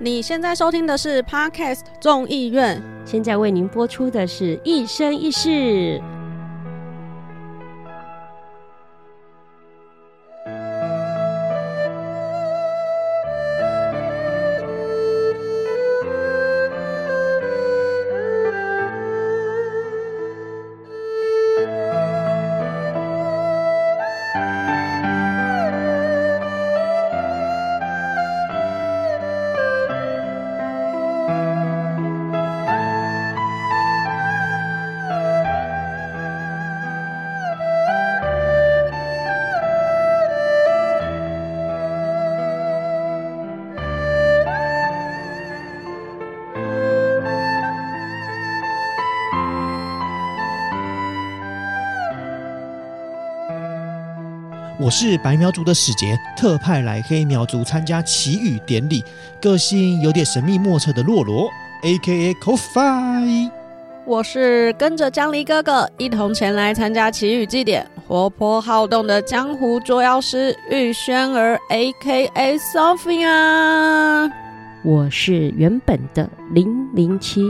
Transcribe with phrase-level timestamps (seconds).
[0.00, 5.48] 你现在收听的是 Podcast 众议院，现在为您播出的是《一生一世》。
[54.88, 59.04] 我是白苗族的使节，特派来黑苗族参加祈雨典礼，
[59.38, 61.46] 个性有点神秘莫测的洛罗
[61.82, 62.32] ，A.K.A.
[62.32, 63.50] c o f i。
[64.06, 72.56] 我是跟着江离哥哥一同前来参加祈雨祭典，活泼好动的江湖捉妖师玉轩儿，A.K.A.
[72.56, 74.32] Sophia。
[74.82, 77.42] 我是原本的零零七，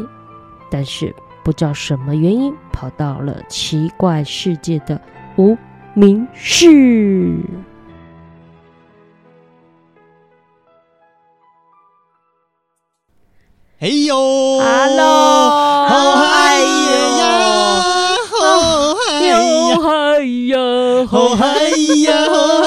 [0.69, 5.01] 但是不知道什么原因跑到了奇怪世界的
[5.37, 5.57] 无
[5.99, 7.41] 名氏。
[13.81, 14.17] 哎呦
[14.61, 15.51] Hello，
[15.89, 16.61] 好嗨哎
[17.19, 17.27] 呀，
[18.31, 19.35] 好嗨呀，
[19.83, 20.57] 嗨呀，
[21.11, 21.69] 好嗨呀，好嗨
[22.07, 22.58] 呀，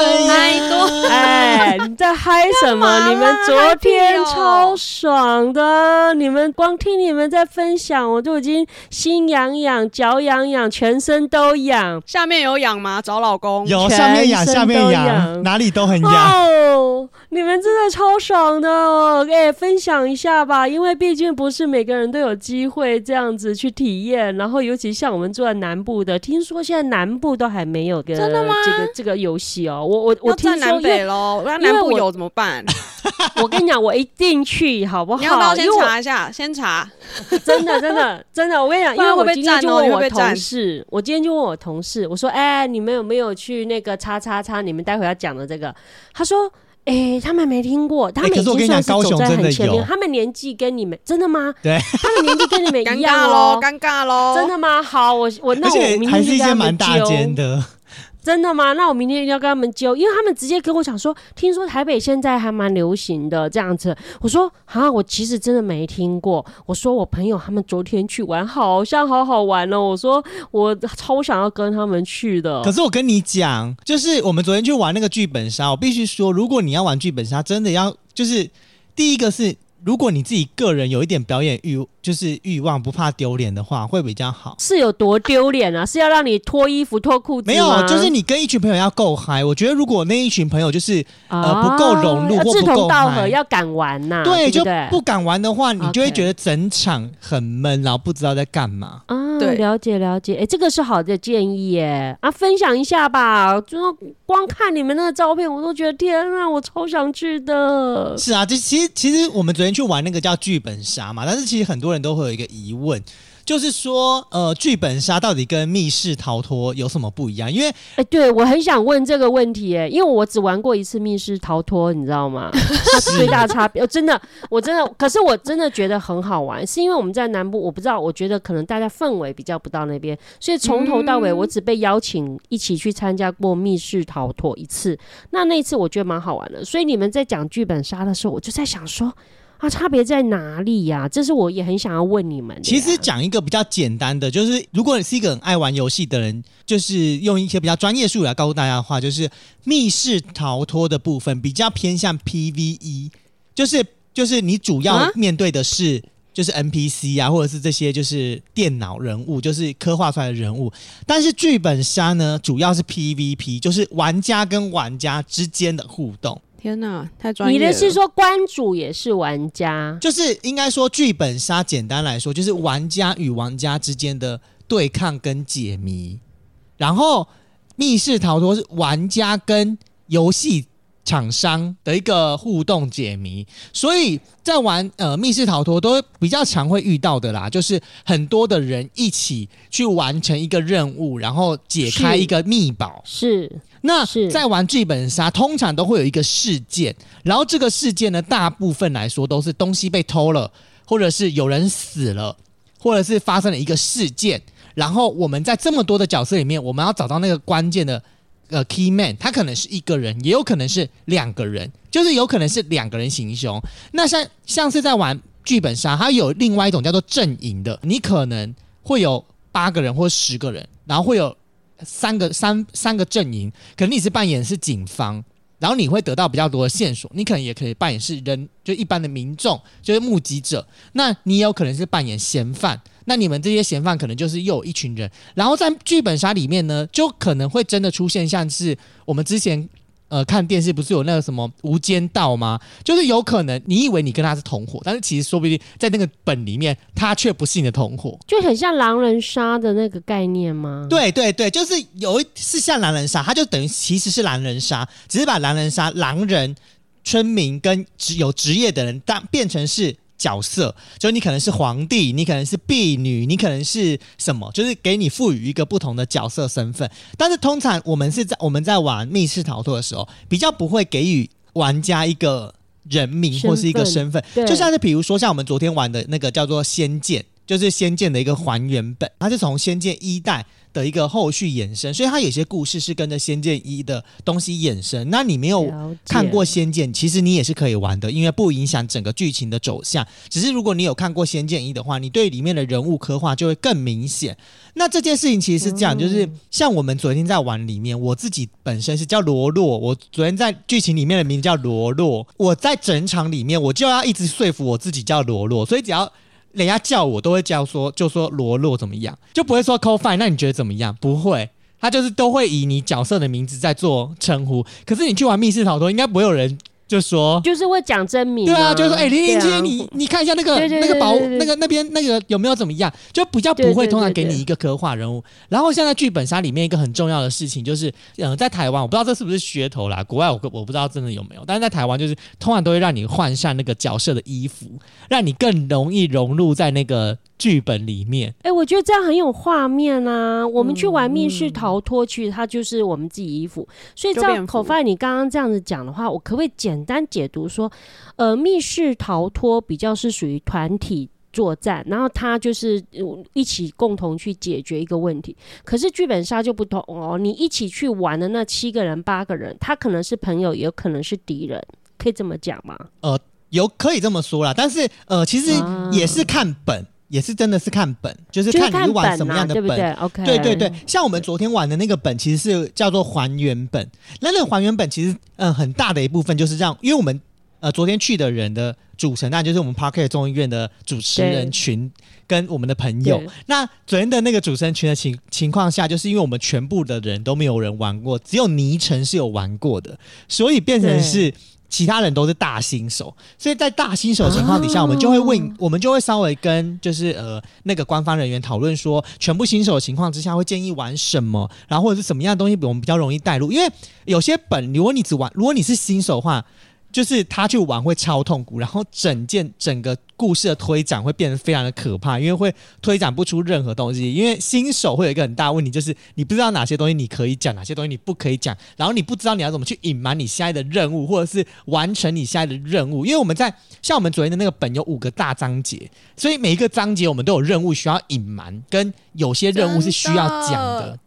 [2.02, 3.10] 在嗨什么？
[3.10, 12.02] 你们昨天超爽的，你们光听你们在分享，我就已经心痒痒、脚痒痒，全身都痒。
[12.08, 13.00] 下面有痒吗？
[13.04, 13.68] 找老公。
[13.68, 16.12] 有全上面痒，下面痒，哪里都很痒。
[16.12, 19.28] 哦，你们真的超爽的哦！
[19.30, 29.86] 哎，分享一下吧，因为毕竟不是每个人都有机会这样子去体验，然后尤其像我们住在南部的，听说现在南部都还没有个真的吗这个这个游戏哦。
[29.88, 32.64] 我我我听南北喽，南部有怎么办？
[33.42, 35.20] 我跟你讲，我一定去，好不好？
[35.20, 36.32] 你要不要先查一下？
[36.32, 36.90] 先查。
[37.44, 44.62] 真的，真的， 真的，我跟你讲，因为我今天就问我被同事，我今天就问我同事，我说，哎、你们有没有去那个叉叉叉？
[44.62, 45.74] 你们待会要讲的这个？
[46.14, 46.52] 他说。
[46.84, 49.78] 哎、他们没听过，他们可是我跟已经算是你讲高雄走在真的很前面。
[49.78, 51.54] 有他们年纪跟你们真的吗？
[51.62, 54.34] 对，他们年纪跟你们一样喽哦，，尴尬喽。
[54.36, 54.82] 真的吗？
[54.82, 57.64] 好，我我那我还是一些蛮大间的，
[58.24, 58.74] 真的吗？
[58.74, 63.96] 那我明天一定要跟他们揪，因为他们直接跟我讲说，听说台北现在还蛮流行的这样子。
[64.22, 66.46] 我说啊，我其实真的没听过。
[66.66, 69.82] 我说我朋友他们昨天去玩，好像好好玩哦。
[69.82, 72.62] 我说我超想要跟他们去的。
[72.62, 78.50] 可是我跟你讲，就是我们昨天去玩那个剧本杀，我必须说，如果你要玩剧本杀，真的要就是
[78.96, 84.56] 第一个是，如果你自己个人有一点表演欲，就是欲望不怕丢脸的话，会比较好。
[84.60, 85.86] 是有多丢脸啊？
[85.86, 89.44] 是要让你脱衣服脱裤子没有，就是你跟一群朋友要够嗨。
[89.44, 99.02] 我觉得如果那一群朋友就是呃啊不够融入志或不够同道合，要敢玩呐、对，就不敢玩的话，你就会觉得整场很闷，然后不知道在干嘛。
[99.08, 103.60] 啊，对了解了解，哎、这个是好的建议耶，啊，分享一下吧。
[103.62, 103.78] 就
[104.26, 108.16] 光看你们那个照片，我都觉得天啊，我超想去的。
[108.18, 113.02] 是啊，就其实其实我们昨天去玩那个叫剧本杀嘛，但是其实很多人都会有一个疑问，
[113.44, 117.52] 就是说呃，剧本杀到底跟密室逃脱有什么不一样？
[117.52, 122.50] 因为哎、对我很想问这个问题，哎，因为我只玩过一次密室逃脱，你知道吗？
[122.54, 134.98] 它最大差别，哦真的，我真的，可是我真的觉得很好玩，是因为我们在南部，我不知道，我觉得可能大家氛围比较不到那边，所以从头到尾，我只被邀请一起去参加过密室逃脱一次，
[135.32, 139.12] 那那一次我觉得蛮好玩的，所以你们在讲剧本杀的时候，我就在想说。
[139.62, 142.62] 啊，差别在哪里呀、这是我也很想要问你们。
[142.62, 149.30] 其实讲一个比较简单的，就是如果你是一个很爱玩游戏的人，就是用一些比较专业术语来告诉大家的话，就是
[149.64, 153.12] 密室逃脱的部分比较偏向 PVE，
[153.56, 156.04] 就是就是你主要啊面对的是。
[156.34, 160.72] 就是 NPC 啊，或者是这些就是电脑人物，就是刻画出来的人物。
[161.06, 166.42] 但是剧本杀呢，主要是 PVP，就是玩家跟玩家之间的互动。
[166.62, 167.66] 天哪，太专业了。
[167.66, 169.98] 你的是说关主也是玩家？
[170.00, 176.20] 就是应该说，剧本杀简单来说，就是玩家与玩家之间的对抗跟解谜，
[176.78, 177.28] 然后
[177.76, 179.76] 密室逃脱是玩家跟
[180.06, 180.68] 游戏
[181.04, 193.02] 厂商的一个互动解谜，所以在玩呃密室逃脱都比较常会遇到的啦，就是很多的人一起去完成一个任务，然后解开一个密宝。
[193.04, 193.52] 是
[193.82, 200.52] 那是在玩剧本杀，通常都会有一个事件，然后这个事件呢，大部分来说都是东西被偷了，
[200.86, 202.38] 或者是有人死了，
[202.80, 204.40] 或者是发生了一个事件，
[204.76, 208.02] 然后我们在这么多的角色里面，我们要找到那个关键的
[208.52, 213.60] 呃 key man，他可能是一个人，也有可能是两个人，就是有可能是两个人行凶。
[213.94, 218.54] 那像像是在玩剧本杀，它有另外一种叫做阵营的，你可能
[218.84, 221.36] 会有八个人或十个人，然后会有
[221.84, 225.24] 三个三三个阵营，可能你是扮演是警方，
[225.58, 232.80] 然后你会得到比较多的线索，你可能也可以扮演是人，就一般的民众，就是目击者，那你也有可能是扮演嫌犯。
[233.06, 239.68] 那你们这些嫌犯可能就是又有一群人，然后在剧本杀里面呢，就可能会真的出现像是我们之前
[240.10, 242.60] 呃看电视不是有那个什么无间道吗？
[242.84, 248.18] 就是有可能你以为你跟他是同伙，但是其实说不定在那个本里面他却不是你的同伙。
[248.28, 256.56] 就很像狼人杀的那个概念吗？，对对对，就是有一是像狼人杀，他就等于其实是狼人杀，只是把狼人杀狼人、
[257.04, 266.88] 村民跟职有职业的人当变成是角色，就你可能是皇帝，你可能是婢女，你可能是什么，就是给你赋予一个不同的角色身份。
[267.18, 272.54] 但是通常我们是在我们在玩密室逃脱的时候，比较不会给予玩家一个
[272.88, 285.10] 人名或是一个身份，对就像是比如说像我们昨天玩的那个叫做《仙剑》，就是《仙剑》的一个还原本，它是从《仙剑》一代的一个后续衍生，所以它有些故事是跟着《仙剑一》的东西衍生。
[285.10, 285.70] 那你没有
[286.06, 290.06] 看过《仙剑》，其实你也是可以玩的，因为不影响整个剧情的走向。
[290.30, 294.38] 只是如果你有看过《仙剑一》的话，你对里面的人物刻画就会更明显。
[294.76, 306.12] 那这件事情其实是这样，就是像我们昨天在玩里面，我自己本身是叫罗洛，我昨天在剧情里面的名字叫罗洛，我在整场里面我就要一直说服我自己叫罗洛，所以只要。
[306.54, 310.18] 人家叫我都会叫说，就说罗洛怎么样，就不会说 co fine。
[310.18, 310.96] 那你觉得怎么样？
[311.00, 311.50] 不会，
[311.80, 314.66] 他就是都会以你角色的名字在做称呼。
[314.86, 316.58] 可是你去玩密室逃脱，应该不会有人
[316.92, 322.92] 就说，就是会讲真名、对啊，就是说，哎、林林姐，啊你你看一下那个那个保对对对那个那边那个有没有怎么样？
[323.14, 325.24] 就比较不会通常给你一个刻画人物。
[325.48, 334.66] 然后现在剧本杀里面一个很重要的事情就是，呃，在台湾我不知道这是不是噱头啦，国外我我不知道真的有没有，但是在台湾就是通常都会让你换上那个角色的衣服，
[335.10, 338.34] 让你更容易融入在那个剧本里面。
[338.44, 340.48] 哎、我觉得这样很有画面啊！
[340.48, 343.68] 我们去玩密室嗯逃脱，其实它就是我们自己衣服。
[343.96, 347.72] 所以照口饭你刚刚这样子讲的话，我可不可以简单解读说，
[348.18, 351.10] 呃，密室逃脱比较是属于团体。
[351.34, 355.34] 作战，然后他就是呃一起共同去解决一个问题。
[355.64, 361.66] 可是剧本杀就不同哦，你一起去玩的那七个人、八个人，他可能是朋友，也有可能是敌人，
[361.98, 362.78] 可以这么讲吗？
[363.00, 363.18] 呃
[363.48, 369.64] 有可以这么说啦，但是呃，其实啊也是看本，也是真的是看本，就是看你是玩，什么样的本。
[369.64, 373.86] 对不对？OK，对对对，像我们昨天玩的那个本，其实是叫做还原本。
[374.22, 377.20] 那那个还原本其实，嗯、很大的一部分就是让，因为我们
[377.60, 381.92] 呃昨天去的人的组成，那就是我们 Parket 众议院的主持人群
[382.26, 383.22] 跟我们的朋友。
[383.48, 390.00] 那昨天的那个主持人群的情情况下，就是因为我们全部的人都没有人玩过，只有倪晨是有玩过的，
[390.30, 391.34] 所以变成是。
[391.72, 403.72] 其他人都是大新手，所以在大新手的情况底下，我们就会问哦，我们就会稍微跟就是呃那个官方人员讨论说，全部新手的情况之下会建议玩什么，然后或者是什么样的东西我们比较容易带入，因为
[404.06, 406.46] 有些本如果你只玩，如果你是新手的话。
[406.92, 414.14] 就是他去玩会超痛苦，然后整件整个故事的推展会变得非常的可怕，因为会推展不出任何东西。
[414.14, 423.06] 因为新手会有一个很大问题，就是你不知道哪些东西你可以讲，哪些东西你不可以讲，然后你不知道你要怎么去隐瞒你现在的任务，或者是完成你现在的任务。
[423.06, 431.00] 因为我们在像我们昨天的那个本有五个大章节，所以每一个章节我们都有任务需要隐瞒，跟有些任务是需要讲的的。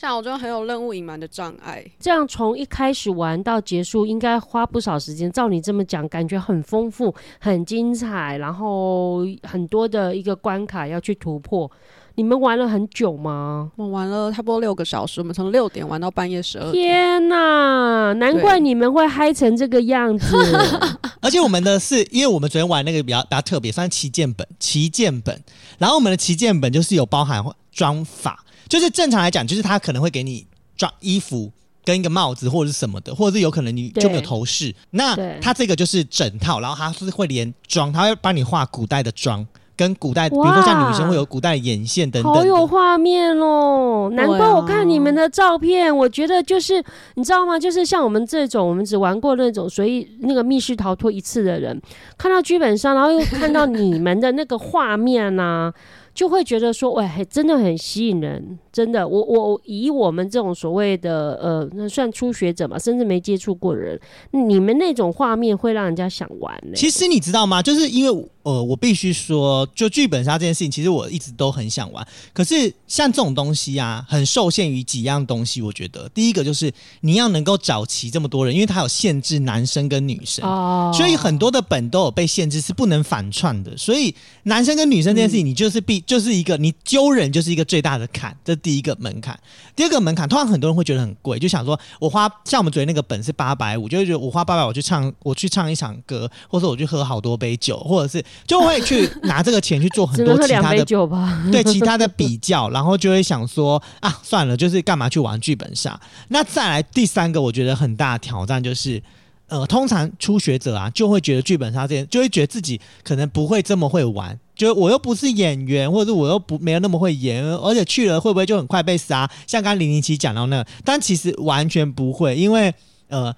[0.00, 5.30] 像我就很有任务隐瞒的障碍，这样从一开始玩到结束，应该花不少时间。
[5.30, 11.70] 照你这么讲，感觉很丰富、很精彩，然后很多的一个关卡要去突破。
[12.14, 13.70] 你们玩了很久吗？
[13.76, 16.82] 我们玩了差不多六个小时，我们从六点玩到半夜十二点。
[16.82, 20.34] 天哪，难怪你们会嗨成这个样子。
[21.20, 25.38] 而且我们的是，因为我们昨天玩那个比较比较特别，算是旗舰本，旗舰本。
[25.76, 30.46] 然后我们的旗舰本就是有包含装法，就是正常来讲，就是他可能会给你
[30.78, 31.52] 装衣服。
[31.82, 42.66] 跟一个帽子或者是什么的，或者是有可能你就没有头饰，那对它这个就是整套，然后它是会连妆，它会帮你画古代的妆跟古代，比如说像女生会有古代的眼线等等好有。
[42.66, 44.10] 画面哦！
[44.12, 46.84] 难怪我看你们的照片，我觉得就是
[47.14, 47.58] 你知道吗？
[47.58, 51.80] 就是像我们这种，我们只玩过那种所以那个密室逃脱一次的人，
[52.18, 55.72] 看到剧本上，然后又看到你们的那个画面呐、
[56.14, 59.06] 就会觉得说，喂，嘿真的很吸引人，真的。
[59.06, 64.00] 我我我以我们这种所谓的呃，那算初学者嘛，甚至没接触过的人，
[64.32, 67.62] 你们那种画面会让人家想玩呢、其实你知道吗？
[67.62, 72.06] 就是因为呃，我必须说，就剧本杀这件事情，其实我一直都很想玩。
[72.32, 75.60] 可是像这种东西啊，很受限于几样东西。
[75.62, 80.44] 我觉得第一个就是你要能够找齐这么多人，因为它有限制男生跟女生。
[80.44, 83.76] 哦所以很多的本都有被限制，是不能反串的。
[83.76, 84.14] 所以
[84.44, 89.38] 男生跟女生这件事情，你就是必就是一个你揪人就是一个最大的坎，这第一个门槛。
[89.74, 101.42] 第二个门槛，通常很多人会觉得很贵，就想说我花像我们昨天那个本是八百五，就会觉得我花八百我去唱我去唱一场歌，或者我去喝好多杯酒，或者是就会去拿这个钱去做很多其他的 酒吧。
[101.50, 106.00] 对其他的比较，然后就会想说啊，算了，就是干嘛去玩剧本杀？
[106.28, 109.02] 那再来第三个，我觉得很大的挑战就是。
[109.50, 119.26] 呃，通常初学者啊，就会觉得剧本杀这件，就会觉得自己可能不会这么会玩，觉得我又不是演员，或者是我又不没有那么会演，而且去了会不会就很快被杀？
[119.46, 122.74] 像刚零零七讲到那，但其实完全不会，因为
[123.08, 123.34] 呃，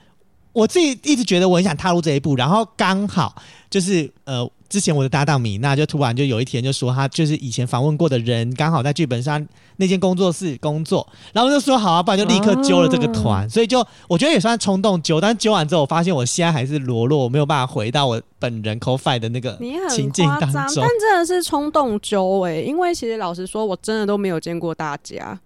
[0.53, 19.59] 我自己一直觉得我很想踏入这一步，然后刚好就是呃，之前我的搭档米娜就突然就有一天就说，她就是以前访问过的人，刚好在剧本上那间工作室工作，然后就说好啊，不然就立刻揪了这个团，所以就我觉得也算冲动揪，但揪完之后，我发现我现在还是裸裸，我没有办法回到我本人 c o f i 的那个
[19.91, 20.83] 情境当，中。
[20.83, 20.89] 但。
[21.03, 25.39] 真的是冲动揪哎、因为其实老实说，我真的都没有见过大家，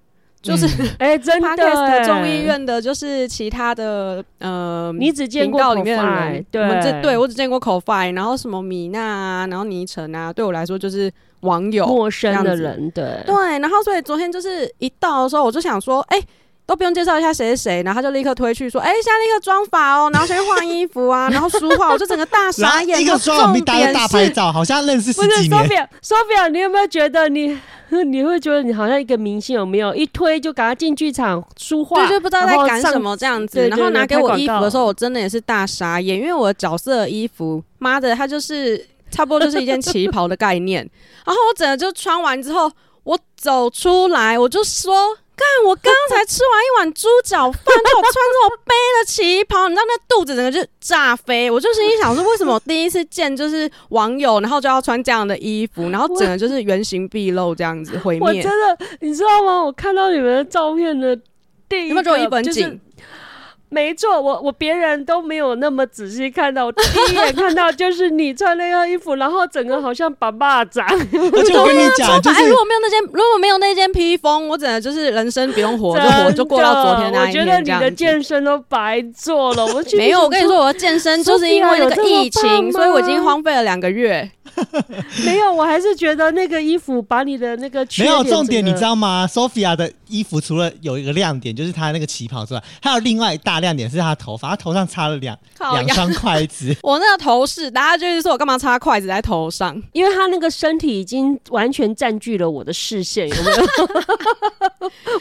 [0.46, 0.88] 就是、嗯。
[0.98, 13.04] 哎、真的众议院的，就是其他的呃，你只见过频道里面的 Ko-Fi，人，对我们这对我只见过 c o f i 然后什么米娜啊，然后倪晨啊，对我来说就是网友，陌生的人，对。
[13.26, 16.20] 对，然后所以昨天就是一到的时候，我就想说，哎、
[16.66, 23.00] 都不用介绍一下谁是谁，然后他就立刻推去说，哎、现在立刻妆发哦，然后先换衣服啊， 然后梳化，我就整个大傻眼。
[23.00, 25.88] 一个重点是大拍照，好像认识不是十几年。
[26.02, 27.56] Sophia，Sophia，你有没有觉得你
[28.06, 29.54] 你会觉得你好像一个明星？
[29.54, 33.68] 有没有一推就赶快进剧场书画，对，就不知道在赶什么这样子。
[33.68, 40.80] 然后拿给我衣服的时候，我真的也是大傻眼，因为我的角色的衣服，妈的，它就是差不多就是一件旗袍的概念。
[41.24, 42.68] 然后我整个就穿完之后，
[43.04, 45.16] 我走出来，我就说。
[45.36, 45.46] 干！
[45.66, 51.50] 我刚才吃完一碗猪脚饭，就我穿着我背的旗袍，你知道那肚子整个就炸飞。
[51.50, 58.26] 我就心里想说，为什么我第一次见就是网友，然后就要穿这样的衣服， 然后整个就是原形毕露这样子毁灭。
[58.26, 59.62] 我真的，你知道吗？
[59.62, 61.14] 我看到你们的照片的
[61.68, 62.80] 第一个，有没有一本就是景？
[63.76, 70.82] 没错，我我别人都没有那么仔细看到，我第一眼看到就是你穿那个衣服，然后整个好像把蚂蚱。
[70.82, 77.90] 而且我跟你讲，就哎、是如果没有那件，如果没有那件披风，我真的就是人生不用活，就活就过到昨天那一真的我觉得你的。
[77.90, 84.30] 健身都白做了，我没有，我跟你说，，我的健身就是因为那个疫情，所以我已经荒废了两个月。
[85.24, 95.36] 没有，我还是觉得那个衣服把你的那个缺没有重点，你知道吗？Sophia 的衣服除了有一个亮点，就是她那个旗袍之外，还有另外一大亮点是她的头发，她头上插了两！
[95.58, 96.74] 两双筷子。
[96.82, 99.80] 我那个头饰，大家就是说我干嘛插筷子在头上？
[99.92, 103.56] 因为她那个身体已经完全占据了我的视线，有没有？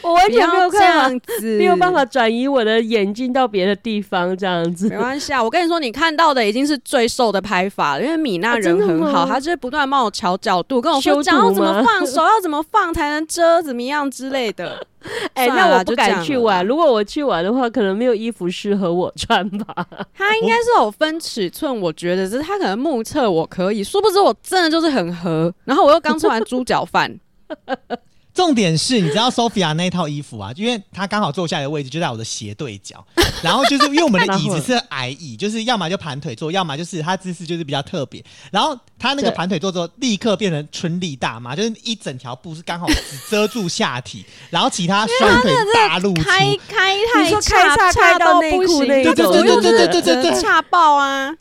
[0.02, 2.06] 我完全没有要这，样子，没有办法。
[2.06, 4.96] 转移我的眼睛到别的地方，这样子没。
[4.96, 14.86] 关系啊，我跟你说，你看到的已经是最瘦的拍法了，因为米娜人很好，吗她就是不断帮我调角度，跟我说修脚要怎么放，手要怎么放才能遮，怎么样之类的。
[15.34, 16.66] 哎、那我不敢去玩。
[16.66, 19.86] 如果我去玩的话，可能没有衣服适合我穿吧。
[20.12, 25.52] 他应该是有分尺寸，我觉得只是他可能目测我可以，殊不知我真的就是很合。
[25.64, 27.16] 然后我又刚吃完猪脚饭，
[28.36, 33.02] 重点是，你知道 Sophia 那套衣服啊，因为她刚好坐下来的位置就在我的斜对角，
[33.42, 38.22] 然后就是因为我们的椅子是矮椅，就是要么就盘腿坐，要么就是她姿势就是比较特别。
[38.52, 46.22] 然后她那个对盘腿坐之后，立刻变成春丽大妈，就是一整条布是刚好只遮住下体，然后其他双腿大露出。
[46.22, 51.34] 开开太叉开到到内裤不行，那种对对对对对对差爆啊！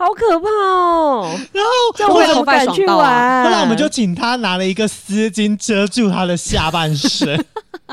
[0.00, 1.30] 好可怕哦！
[1.52, 3.44] 然后这样我怎么敢去后来玩？
[3.44, 7.44] 后来我们就请他拿了一个丝巾遮住他的下半身。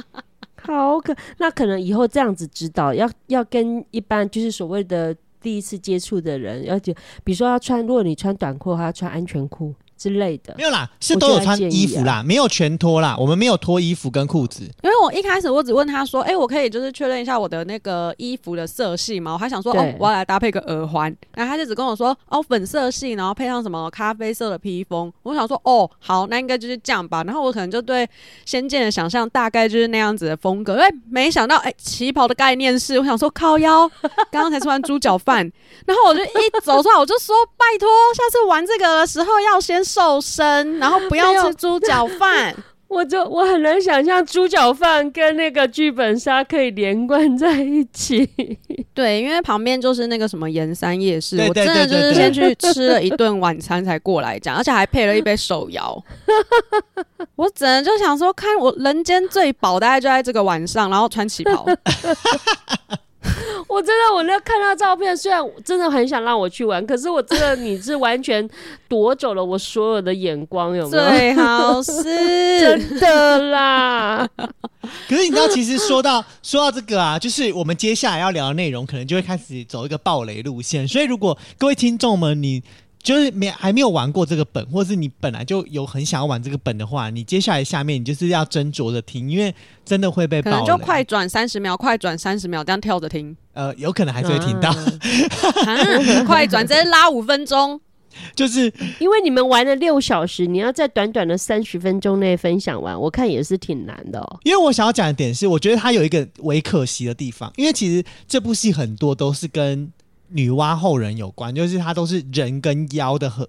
[0.63, 6.93] 好可，那可能以后这样子指导，要要跟一般就是所谓的第一次接触的人，要就
[7.25, 10.63] 比如说要穿，如果你穿短裤还，要穿安全裤之类的没。
[10.63, 14.63] 有啦，是都有穿衣服啦，没有全脱啦，我们没有脱衣服跟裤子。
[14.84, 19.34] 因为为我一开始我只问他说，哎、我可以就是确认一下我的那个衣服的色系吗？
[19.34, 25.12] 我还想说，哦，我要来搭配个耳环，然后他就只跟我说，哦，粉色系，然后配上什么咖啡色的披风。
[25.24, 27.24] 我想说，哦，好，那应该就是这样吧。
[27.24, 28.06] 然后我可能就对
[28.46, 33.88] 《仙剑》的想象大概就是那样子的风格，哎，没想到，哎，旗袍的概念是，我想说靠腰，
[34.32, 35.39] 刚刚才吃完猪脚饭，
[35.86, 42.53] 然后我就一走出来，我就说，拜托，下次玩这个的时候要先瘦身，然后不要吃猪脚饭。
[42.88, 48.25] 我就我很难想象猪脚饭跟那个剧本杀可以连贯在一起。
[48.96, 56.01] 对，因为旁边就是那个什么盐山夜市，对对我真的对对就是先去吃了一顿晚餐才过来讲，而且还配了一杯手摇。
[57.36, 61.65] 我只能就想说，看我人间最饱，大概就在这个晚上，然后穿旗袍。
[63.67, 68.48] 我真的，我那看到照片，虽然真的很想让我去玩，可是我真的你是完全
[68.88, 71.03] 夺走了我所有的眼光，有没有？
[71.10, 72.03] 最好是
[72.60, 74.27] 真的啦，
[75.07, 80.88] 可是你知道，其实说到说到这个啊，就是我们接下来要聊的内容，可能就会开始走一个暴雷路线。
[80.88, 82.63] 所以，如果各位听众们，你
[83.07, 90.67] 就是没还没有玩过这个本，或是你本来就有很想要玩这个本的话，你接下来下面你就是要斟酌着听，因为真的会被可暴雷。
[90.67, 93.33] 能就快转三十秒，快转三十秒，这样跳着听。
[93.53, 94.75] 呃，有可能还是会听到，
[96.27, 97.79] 快转直接拉五分钟。
[98.35, 104.39] 就是因为你们玩了六小时，你要在短短的三十分钟内分享完，我看也是挺难的哦。
[104.43, 109.89] 因为我想要讲的点是，我觉得它有一个微可惜的地方，因为其实这部戏很多都是跟
[110.29, 113.48] 女娲后人有关，就是它都是人跟妖的和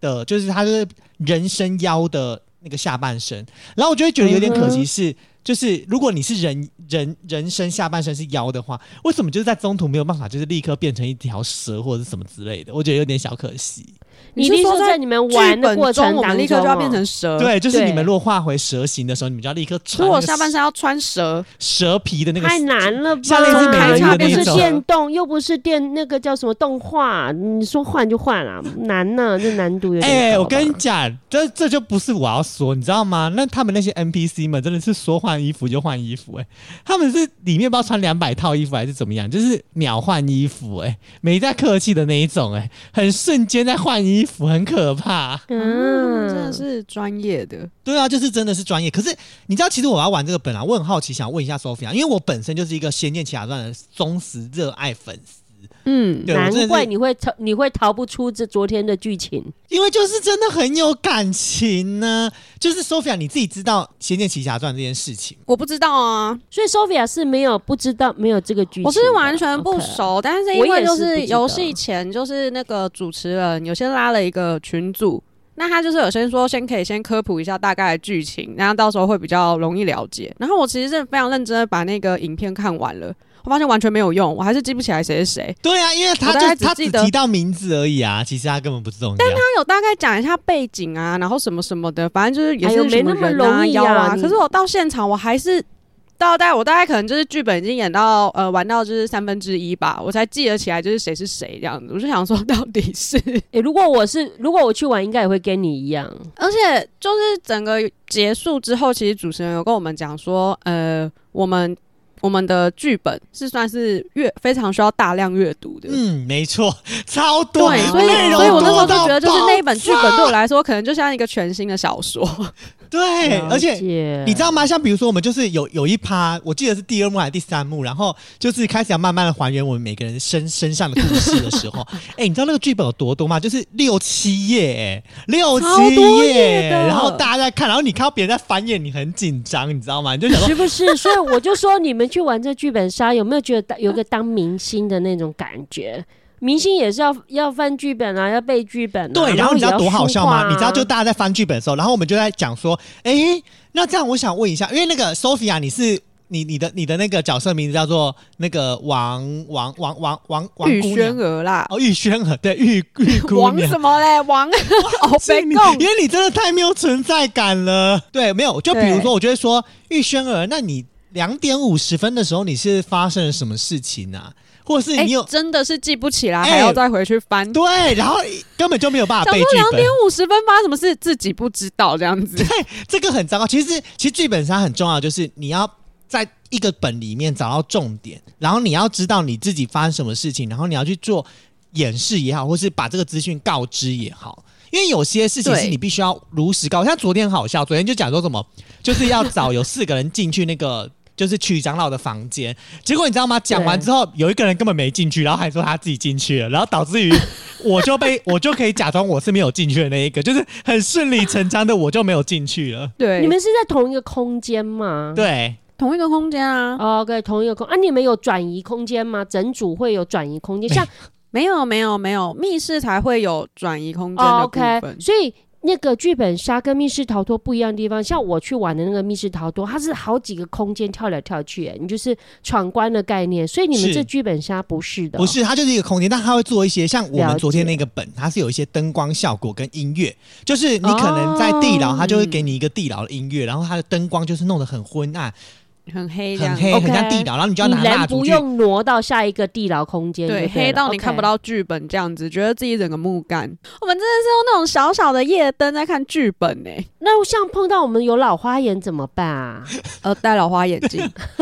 [0.00, 0.86] 的，就是它是
[1.18, 5.14] 人生妖的那个下半身，然后我就会觉得有点可惜是。
[5.44, 12.74] 就是如果你是人人人生下半身是妖的话，为什么就是在中途没有办法就是立刻变成一条蛇或者是什么之类的？
[12.74, 13.94] 我觉得有点小可惜。
[14.34, 21.44] 你一定说在你们玩的过程中立刻就要变成蛇。，对，就是你们如果化回蛇形的时候，你们就要立刻所以我穿如果下半身要穿蛇。
[21.58, 23.22] 蛇皮的那个太难了吧？
[23.22, 33.30] 像类似美人鱼的那又不是电动，又不是电那个叫什么动画，你说换就换啊，难呢，这难度有点哎、我跟你讲，这这就不是我要说，你知道吗？
[33.34, 36.46] 那他们那些 NPC 们真的是说换衣服就换衣服、哎，
[36.84, 45.40] 他们是里面不知道穿两百套衣服还是怎么样，就是秒换衣服、哎，没在客气的那一种、哎，很瞬间在换衣服，很可怕。
[45.48, 47.68] 嗯，真的嗯，是专业的。
[47.84, 48.90] 对啊，就是真的是专业。
[48.90, 49.14] 可是
[49.46, 55.42] 你知道，其实我要玩这个本啊，我很好奇，想问一下 Sophia，因为我本身就是一个《仙剑奇侠传》的忠实热爱粉丝。
[55.90, 59.42] 嗯，难怪你会逃，你会逃不出这昨天的剧情。
[59.70, 75.22] 因为就是真的很有感情呢、就是 Sophia，你自己知道《仙剑奇侠传》这件事情我不知道啊，所以 Sophia 是没有不知道没有这个剧情，我是完全不熟，但是因为就是游戏前就是那个主持人有先拉了一个群组，
[75.54, 80.34] 那他就是有先说先可以先科普一下大概的剧情，然后到时候会比较容易了解。
[80.38, 83.12] 然后我其实是非常认真的把那个影片看完了，
[83.44, 85.56] 我发现完全没有用，我还是记不起来谁是谁。
[85.62, 89.16] 对啊，因为他就他只只记得提到名字而已啊，其实他根本不重要。
[89.16, 94.16] 他有大概讲一下背景啊，然后什么什么的，反正就是也是没那么容易啊啊。
[94.16, 95.62] 可是我到现场，我还是
[96.16, 101.92] 到大概我大概可能就是剧本已经演到呃玩到就是三分之一吧，我才记得起来就是谁是谁这样子。
[101.94, 103.16] 我就想说到底是，
[103.52, 106.12] 诶，如果我是如果我去玩，应该也会跟你一样。
[106.36, 111.76] 而且就是整个结束之后，其实主持人有跟我们讲说，呃，我们。
[112.20, 116.74] 我们的剧本是算是阅非常需要大量阅读的，嗯，没错，
[117.06, 122.28] 超多，对，所以内容所以我那时候觉得，就是那一本剧本对我来说，可能就像一个全新的小说。
[122.90, 123.74] 对，而且
[124.24, 124.66] 你知道吗？
[124.66, 133.38] 像比如说，我们就是有有一趴，我记得是第二幕还是第三幕，然后就是开始要慢慢的还原我们每个人身身上的故事的时候， 哎、你知道那个剧本有多多吗？
[133.38, 135.66] 就是六七页，哎，六七
[136.22, 140.14] 页然后大家在看，然后你看到别人在翻页，你很紧张，你知道吗？
[140.14, 140.96] 你就想说，是不是？
[140.96, 146.04] 所以我就说，你们去玩这剧本杀，有没有觉得当有个当明星的那种感觉？
[146.40, 149.10] 明星也是要要翻剧本啊，要背剧本、啊。
[149.12, 150.48] 对，然后你知道多好笑吗？
[150.48, 153.12] 你知道就大家在翻剧本的时候，然后我们就在讲说，哎、
[153.72, 161.12] 那这样我想问一下，因为那个 Sophia，你是你你的你的那个角色名字叫做那个王王王王王王玉轩。
[161.16, 164.20] 儿啦，哦，玉轩儿对玉玉姑王什，么嘞？
[164.20, 168.00] 王哦，被供因为你真的太没有存在感了。
[168.12, 174.32] 对，没有，就比如说，我就会说玉轩儿，那你两点五十分的时候，你是发生了什么事情啊？
[174.64, 177.50] 或者是哎你有、真的是记不起来，哎还要再回去翻。
[177.54, 178.16] 对，然后
[178.54, 179.90] 根本就没有办法背剧本想说两点。
[180.04, 182.36] 五十分发生什么事，自己不知道这样子。
[182.44, 182.46] 对
[182.86, 183.46] 这个很糟糕。
[183.46, 185.66] 其实，其实剧本杀很重要，就是你要
[186.06, 191.24] 在一个本里面找到重点，然后你要知道你自己发生什么事情，然后你要去做
[191.72, 194.44] 演示也好，或是把这个资讯告知也好。
[194.70, 196.84] 因为有些事情是你必须要如实告。
[196.84, 198.46] 像昨天好笑，昨天就讲说什么，
[198.82, 200.90] 就是要找有四个人进去那个。
[201.18, 203.40] 就是曲长老的房间，结果你知道吗？
[203.40, 207.12] 讲完之后，有一个人根本没进去，然后还说他自己进去了，然后导致于
[207.64, 212.88] 我就被我就可以假装我是没有进去的那一个，就是很顺理成章的我就没有进去了。
[212.96, 215.12] 对，你们是在同一个空间吗？
[215.16, 216.76] 对，同一个空间啊？
[216.78, 219.24] 哦，OK，同一个空啊，你们有转移空间吗？
[219.24, 220.86] 整组会有转移空间，像
[221.30, 225.00] 没有没有没有，密室才会有转移空间哦的部，OK，分。
[225.00, 233.46] 所以那个剧本杀跟密室逃脱不一样的地方，像我去玩的那个密室逃脱，它是好几个空间跳来跳去，哎你就是闯关的概念。
[233.46, 245.34] 所以你们是这剧本杀不是的哦、不是，它就是一个空间，但它会做一些像我们昨天那个本，它是有一些灯光效果跟音乐，就是你可能在地牢，哦它就会给你一个地牢的音乐，然后它的灯光就是弄得很昏暗、
[245.92, 248.30] 很黑这样，很黑、OK 很像地牢，然后你就要你拿蜡人不去。
[248.30, 251.22] 用挪到下一个地牢空间就对黑到你看不 OK。
[251.22, 253.42] 到剧本这样子，觉得自己整个木干。
[253.80, 256.70] 我们真的是用那种小小的夜灯在看剧本呢、
[257.00, 259.64] 那像碰到我们有老花眼怎么办啊？
[260.02, 261.08] 呃，戴老花眼镜，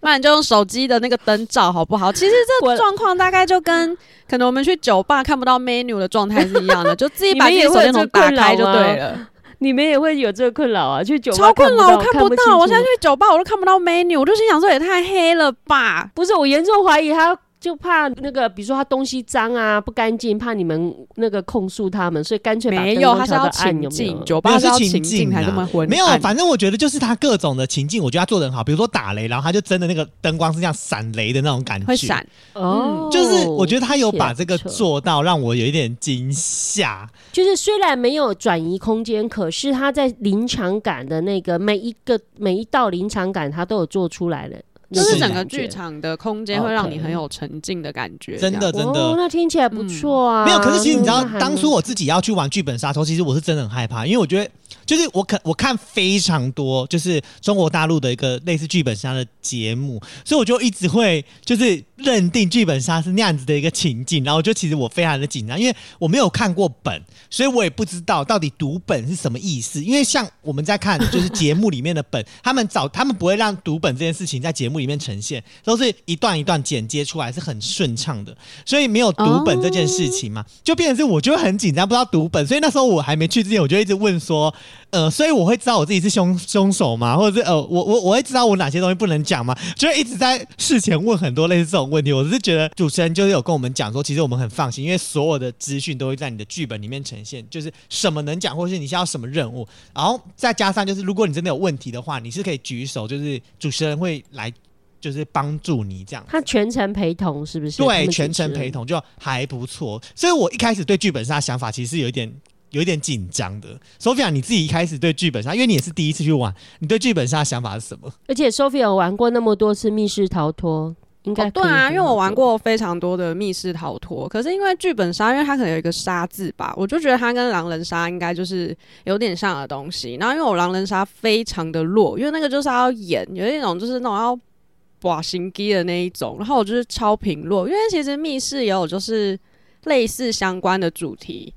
[0.00, 2.12] 不然你就用手机的那个灯照好不好？
[2.12, 3.96] 其实这我状况大概就跟
[4.28, 9.26] 可能我们去酒吧看不到 menu 的状态是一样的，就自己 把自己你们也会有手电筒打开就吗对了。
[9.60, 11.04] 你们也会有这个困扰啊？
[11.04, 12.58] 去酒吧超困扰，我看看不到。
[12.58, 16.10] 我现在去酒吧我都看不到 menu，我就心想说也太黑了吧。
[16.14, 17.36] 不是我严重怀疑他。
[17.60, 24.24] 就怕那个，比如说他东西脏啊、不干净，怕你们那个控诉他们，所以干脆把没有，他是要调到暗，有没情境，有？
[24.24, 25.86] 酒吧是情情境境啊才这么昏。
[25.86, 28.64] 没有，反正我觉得就是他各种的情境，我觉得他做的很好。
[28.64, 32.26] 比如说打雷，然后他就真的那个灯光是这样闪雷的那种感觉，会闪。
[32.54, 37.06] 哦，就是我觉得他有把这个做到，让我有一点惊吓。
[37.30, 44.56] 就是虽然没有转移空间，可是他在临场感的那个每一个每一道临场感，他都有做出来了。
[44.92, 50.44] 就是是整个剧场的空间会让你很有沉浸的感觉，真的真的哦，那听起来不错啊。
[50.44, 54.50] 没有，可是其实你知道，当初我自己要去玩剧本杀的时候，其实我是真的很害怕，因为我觉得
[54.84, 69.82] 就是我可我看非常多就是中国大陆的一个类似剧本杀的节目，所以我就一直会就是认定剧本杀是那样子的一个情境，然后就其实我非常的紧张，因为我没有看过本，所以我也不知道到底读本是什么意思。
[69.84, 84.52] 因为像我们在看就是节目里面的本， 他们找他们不会让读本这件事情在节目里面呈现，都是一段一段剪接出来，是很顺畅的，所以没有读本这件事情嘛，就变成是我就会很紧张，不知道读本，所以那时候我还没去之前，我就一直问说，
[84.90, 87.16] 呃，所以我会知道我自己是凶凶手吗？
[87.16, 89.56] 或者是呃，我我我会知道我哪些东西不能讲吗？
[89.76, 92.12] 就会一直在事前问很多类似这种问题。
[92.12, 104.52] 我是觉得主持人就是有跟我们讲说，其实我们很放心，因为所有的资讯都会在你的剧本里面呈现，就是什么能讲，或是你需要什么任务，然后再加上就是如果你真的有问题的话，你是可以举手，就是主持人会来。
[105.00, 107.82] 就是帮助你这样，他全程陪同是不是？
[107.82, 108.70] 对，全程陪。
[108.70, 110.00] 同就还不错。
[110.14, 112.32] 所以我一开始对剧本杀想法其实是有一点
[112.70, 113.68] 有一点紧张的。
[114.00, 118.08] Sophia，你自己一开始对剧本杀，因为你也是第一次去玩，你对剧本杀想法是什么？
[118.28, 122.32] 而且 Sophia 有玩过那么多次密室逃脱，应该、哦，对啊，因为我玩。
[122.32, 130.14] 过非常多的密室逃脱，可是因为剧本杀，因为它可能有一个“杀”字吧，我就觉得它跟狼人杀应该就是有点像的东西。
[130.14, 134.38] 然后因为我狼人杀非常的弱，因为那个就是要演，有一种就是那种要
[135.00, 139.38] 把心机的那一种，然后我就是超平弱，因为其实密室也有就是
[139.84, 141.52] 类似相关的主题。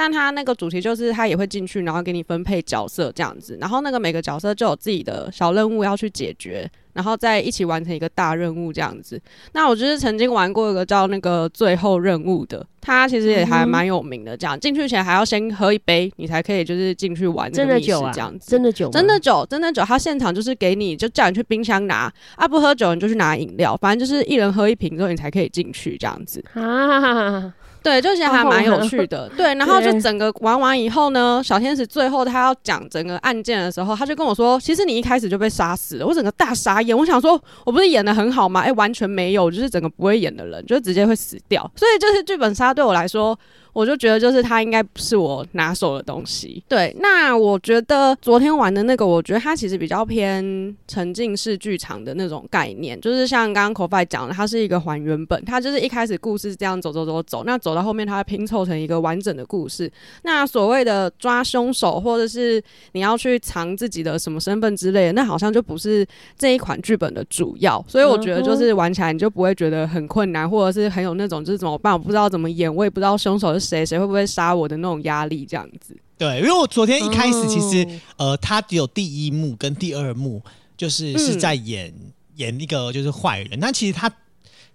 [0.00, 9.20] 但它那个主题就是他也会进去，然后给你分配角色这样子，然后那个每个角色就有自己的小任务要去解决，然后再一起完成一个大任务这样子。
[9.54, 14.36] 那我就是曾经玩过一个叫那个最后任务的，它其实也还蛮有名的。
[14.36, 18.48] 这样进去前还要先喝一杯，你才可以就是进去玩真的酒啊，这样子。
[18.48, 26.44] 真的酒吗，真的酒，真的酒，他现场就是给你，就叫你去冰箱拿啊，不喝酒你就去拿饮料，反正就是一人喝一瓶之后你才可以进去这样子。
[26.54, 29.28] 啊，对，就其实还蛮有趣的。
[29.36, 38.60] 对， 然后就整个玩完以后呢，小天使最后他要讲整个案件的时候，他就跟我说：“其实你一开始就被杀死了。”我整个大傻眼，我想说，我不是演的很好吗？
[38.60, 41.62] 哎、完全没有，就是整个不会演的人，就直接会死掉。
[41.76, 43.38] 所以就是剧本杀对我来说。
[43.72, 46.62] 我就觉得，就是它应该不是我拿手的东西。
[46.68, 59.90] 对，那我觉得昨天玩的那个，我觉得它其实比较偏沉浸式剧场的那种概念，就是像刚刚 Kofi 讲的，它是一个还原本，它就是一开始故事这样走走走走，那走到后面它拼凑成一个完整的故事。
[60.22, 67.84] 那所谓的抓凶手，或者是你要去藏自己的什么身份之类的，那好像就不是这一款剧本的主要。
[67.88, 75.96] 所以我觉得就是玩起来你就不会觉得很困难，或者是很有那种就是怎么办，我不知道怎么演，我也不知道凶手是谁，谁会不会杀我的那种压力，这样子。
[76.16, 77.84] 对，因为我昨天一开始其实、
[78.16, 80.42] 哦呃，他只有第一幕跟第二幕，
[80.76, 81.94] 就是嗯是在演、
[82.36, 83.58] 演一个就是坏人。
[83.60, 84.10] 但其实他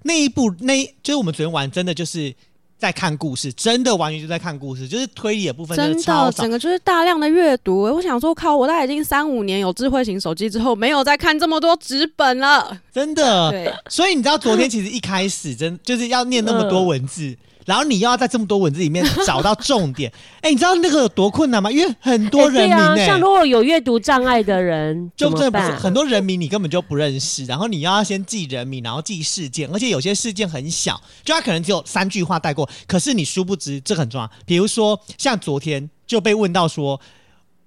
[0.04, 2.34] 那一部那就是我们昨天玩真的就是
[2.78, 6.50] 在看故事，真的完全就在看故事，就是推理的部分真的，整。
[6.50, 7.82] 个就是大量的阅读。
[7.82, 12.82] 我想说，靠，我大概已经三五年有智慧型手机之后，没有再看这么多纸本了。
[12.94, 20.12] 真的，对，所以你知道昨天其实一开始真就是要念那么多文字，然后你又要在这么多文字里面找到重点。
[20.42, 21.72] 哎、你知道那个有多困难吗？
[21.72, 25.72] 因为很多人名像如果有阅读障碍的人，就真的不是？
[25.76, 34.30] 很多人名你根本就不认识，然后你要先记人名，然后记事件，而且有些事件很小，就他可能只有三句话带过，可是你殊不知这很重要。
[34.46, 37.00] 比如说像昨天就被问到说。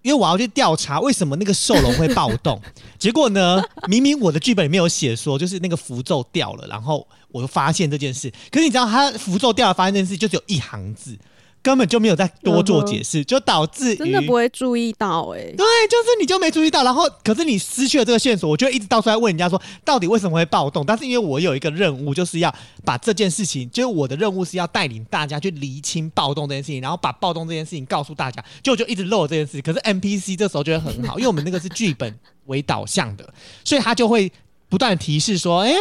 [0.07, 2.63] 因为我要去调查为什么那个兽龙会暴动，
[2.97, 8.33] 结果呢，明明我的剧本里面有写说，就是那个符咒掉了，然后我就发现这件事。
[8.53, 11.19] 可是你知道，他符咒掉了，发现这件事就只有一行字，
[11.67, 20.87] 根本就没有再多做解释，就导致真的不会注意到哎、对，就是你就没注意到，然后可是你失去了这个线索，我就一直到处在问人家说，到底为什么会暴动？
[20.87, 29.61] 但是因为我有一个任务，就是要把这件事情，就是我的任务是要带领大家去厘清暴动这件事情，然后把暴动这件事情告诉大家，就我就一直漏这件事。
[29.61, 33.29] 可是 NPC 这时候就会很好，因为我们那个是剧本为导向的，
[33.65, 34.31] 所以他就会。
[34.69, 35.73] 不断提示说，哎、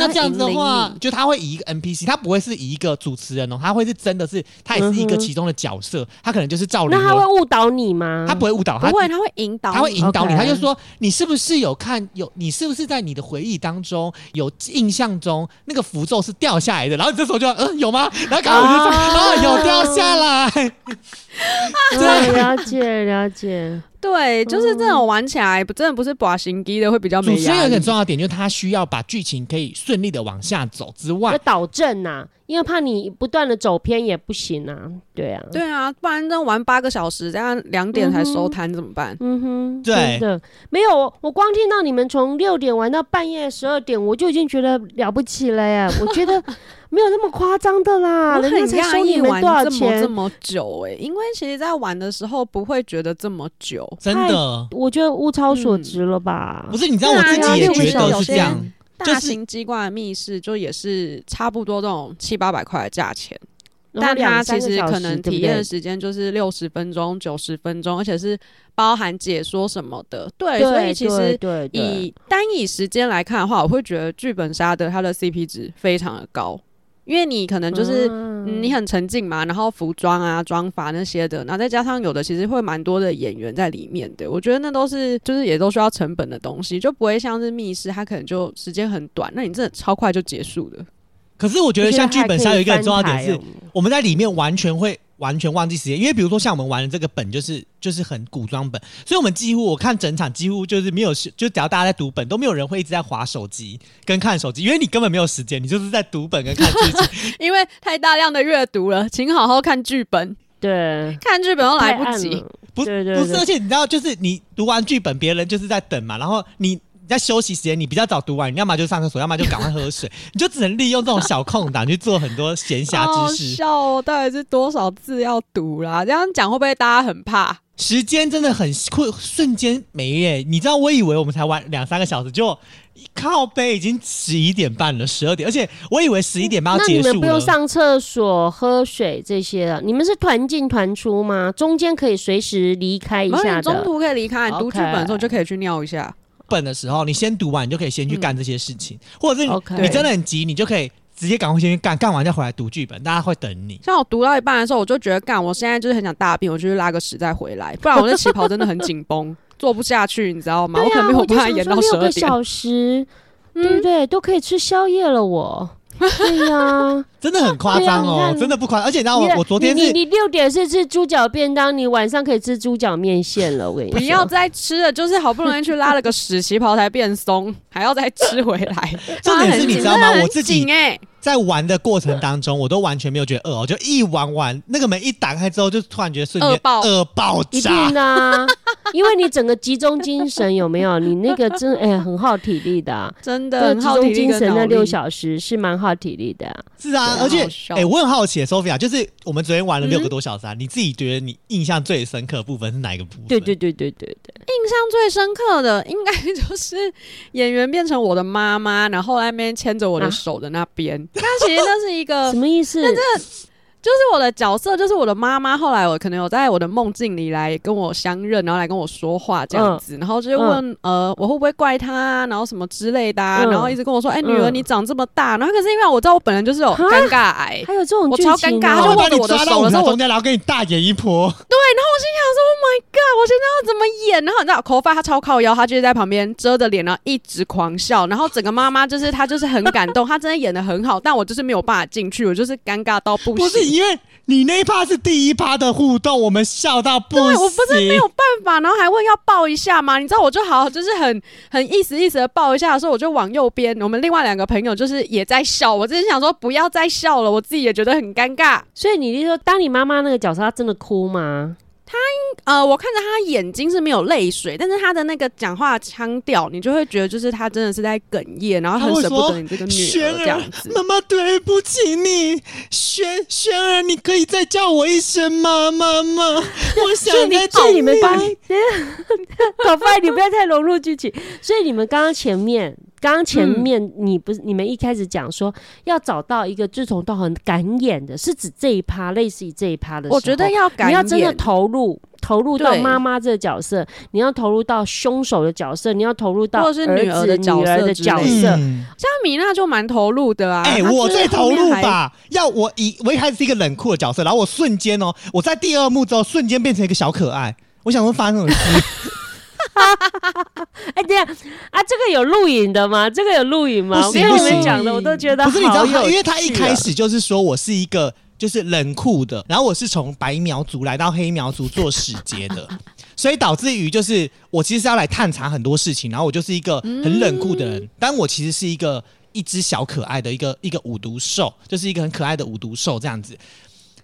[0.00, 8.24] 那这样子的话就他会以一个 NPC，他不会是以一个主持人哦，他会是真的是，他也是一个其中的角色，他可能就是赵灵那他会，误导你吗？
[8.28, 16.96] 他不会误导，他不会，他会引导你，他会引导你，他就说你是不是有看有，你是不是在你的回忆当中有印象中那个符咒是掉下来的？
[16.96, 18.10] 然后你这时候就嗯有吗？
[18.28, 20.50] 然后刚刚我就说啊啊有掉下来，
[21.92, 23.82] 对，了解了解。
[24.00, 27.66] 对，就是这种玩起来不真的不是把心机的，会比较主持人有没压力。
[27.66, 34.88] 一个很重要的点，就是他需要把剧情可以顺利的往下走之要外，导正呐、因为怕你不断的走偏也不行啊。
[35.12, 39.16] 对啊，对啊，不然那玩八个小时，这样两点才收摊怎么办？
[39.18, 41.12] 嗯哼，对真的没有。
[41.20, 45.88] 我光听到你们从六点玩到半夜十二点，我就已经觉得了不起了耶。
[46.00, 46.40] 我觉得
[46.88, 50.08] 没有那么夸张的啦，我人家很讶才收你异玩们多少这么这？
[50.08, 53.88] 么久哎、因为其实在玩的时候不会觉得这么久。
[54.00, 56.66] 真的我觉得物超所值了吧？
[56.70, 58.72] 不是你知道我自己也觉六个小时得是这样，就是
[59.04, 63.38] 大型机关的密室就也是差不多这种七八百块的价钱，
[63.92, 68.38] 但它其实可能体验的时间就是六十分钟、九十分钟，而且是
[68.74, 70.30] 包含解说什么的。
[70.38, 71.38] 对，对，所以其实
[71.72, 76.60] 以单以时间来看的话，我会觉得剧本杀的它的 CP 值非常的高，
[77.04, 78.08] 因为你可能就是。
[78.08, 90.86] 嗯嗯，你很沉浸嘛，然后服装啊、妆法那些的，然后再加上有的其实会蛮多的演员在里面的，我觉得那都是就是也都需要成本的东西，就不会像是密室，它可能就时间很短，那你真的超快就结束了。
[91.36, 93.38] 可是我觉得像剧本杀有一个很重要的点是
[93.74, 107.34] 我们在里面完全会完全忘记时间，因为比如说像我们玩的这个本就是就是很古装本，所以我们几乎我看整场几乎就是没有时，就只要大家在读本，都没有人会一直在划手机跟看手机，因为你根本没有时间，你就是在读本跟看剧情。
[107.38, 112.44] 因为太大量的阅读了，请好好看剧本，对，看剧本都来不及。
[112.74, 116.80] 不对对不是，而且你知道，就是你读完剧本，别人就是在等嘛，然后你。
[117.10, 123.54] 在休息时间，你比较早读完，你要么就上厕所，要么就赶快喝水，你就只能利用这种小空档去做很多闲暇好之事。
[123.56, 126.04] 笑哦，到底是多少字要读啦？
[126.04, 127.58] 这样讲会不会大家很怕？
[127.76, 130.44] 时间真的很会瞬间没耶！
[130.46, 132.56] 你知道，我以为我们才玩两三个小时，就
[133.14, 137.14] 靠背已经十一点半了，十二点，而且我以为十一点半要那你结束了。
[137.14, 139.80] 们不用上厕所、喝水这些了？
[139.80, 141.50] 你们是团进团出吗？
[141.56, 143.62] 中间可以随时离开一，下的。
[143.62, 146.14] 中途可以离开，你读剧本的时候就可以去尿一下。
[146.50, 149.46] 本的时候，你先读完，你就可以先去干这些事情，或者是
[149.80, 153.80] 你真的很急，你就可以直接赶快先去干，干完再回来读剧本，大家会等你。
[153.84, 160.80] 像我读到一半的时候，我就觉得干，我现在就是很想大便，我就去拉个屎再回来，不然我那旗袍真的很紧绷，做不下去，你知道吗？
[160.80, 162.00] 啊、我，可能没有办法演到十二点。
[162.00, 163.06] 六个小时，
[163.54, 164.06] 对不嗯，对？
[164.06, 165.70] 都可以吃宵夜了我。
[166.00, 168.86] 对呀，真的很夸张哦真的不夸张。
[168.86, 173.70] 而且你知道我我昨天你你你六点是吃猪脚便当，你晚上可以吃猪脚面线了。
[173.70, 178.94] 我跟你说，不要再吃了，就是好不容易去拉了个屎，旗袍才变松，还要再吃回来。
[179.22, 186.80] 重点是你知道吗我自己紧哎、在玩的过程当中，我都完全没有觉得饿哦，就一玩完那个门一打开之后，就突然觉得瞬间饿爆。
[186.82, 188.46] 饿爆一炸啊，
[188.92, 190.98] 因为你整个集中精神有没有？
[190.98, 203.26] 你那个真哎、很耗体力的啊、 真的这集耗体力中精神那六小时是蛮耗体力的啊、是啊，对而且好笑哎、我很好奇，Sophia，就是我们昨天玩了嗯六个多小时啊，你自己觉得你印象最深刻的部分是哪一个部分？
[203.26, 206.76] 对对对对对对，印象最深刻的应该就是
[207.32, 211.08] 演员变成我的妈妈，然后在那边牵着我的手的那边。
[211.14, 212.80] 那其实那是一个什么意思？
[213.82, 215.56] 就是我的角色，就是我的妈妈。
[215.56, 234.24] 后来我可能有在我的梦境里来跟我相认，然后来跟我说话这样子，然后就问呃我会不会怪他，然后什么之类的，啊，然后一直跟我说，哎女儿你长这么大，然后可是因为我知道我本人就是有尴尬癌，还有这种我超尴尬，他就握着我的手的时候，我然后给你大演一波，对，然后我心想说，Oh my god，我现在要怎么演？
[234.24, 243.69] 然后你知道口发他超靠腰，他就是在旁边遮着脸，然后一直狂笑，然后整个妈妈就是他就是很感动， 他真的演的很好，但我就是没有办法进去，我就是尴尬到不行。
[243.70, 247.24] 因为你那一趴是第一趴的互动，我们笑到不行。
[247.24, 249.98] 对，我不是没有办法，然后还问要抱一下吗？
[249.98, 255.74] 你知道，我就好就是很很意思意思的抱一下的时候，我就往右边，我们另外两个朋友就是也在笑。
[255.74, 258.60] 我真的想说不要再笑了，我自己也觉得很尴尬。
[258.74, 261.56] 所以你就说，当你妈妈那个角色，她真的哭吗？
[261.90, 261.98] 他
[262.44, 270.70] 呃，我看着他眼睛是没有泪水，但是他的那个讲话腔调，你就会觉得就是他真的是在哽咽，然后很舍不得你这个女儿这样子。
[270.72, 276.22] 妈妈对不起你，轩轩儿，你可以再叫我一声妈妈吗？
[276.84, 277.96] 我想在这里面。
[279.64, 281.12] 搞翻， 你不要太融入剧情。
[281.42, 282.76] 所以你们刚刚前面。
[283.02, 285.50] 刚刚前面你不是你们一开始讲说
[285.84, 290.10] 要找到一个志同道合敢演的，是指这一趴，类似于这一趴的。
[290.10, 291.79] 我觉得要敢，你要真的投入，
[292.20, 298.42] 投入到妈妈这个角色，你要投入到凶手的角色，你要投入到或者是女儿的女儿的角色。
[298.48, 302.12] 像米娜就蛮投入的啊，哎，我最投入吧。
[302.30, 307.56] 要我一我一开始是一个冷酷的角色，然后我瞬间哦，我在第二幕之后瞬间变成一个小可爱。
[307.84, 308.84] 我想说发生什么事。
[310.94, 311.24] 哎，对啊，
[311.70, 313.08] 啊，这个有录影的吗？
[313.08, 314.06] 这个有录影吗？
[314.06, 316.02] 我跟你们，讲的我都觉得不是，你知道吗？
[316.04, 322.66] 因为他一开始就是说我是一个就是冷酷的，然后我是从白苗族来到黑苗族做使节的，
[323.14, 333.36] 所以导致于就是我其实是要来探查很多事情，然后我就是一个很冷酷的人，但我其实是一个一只小可爱的一个一个五毒兽，就是一个很可爱的五毒兽这样子。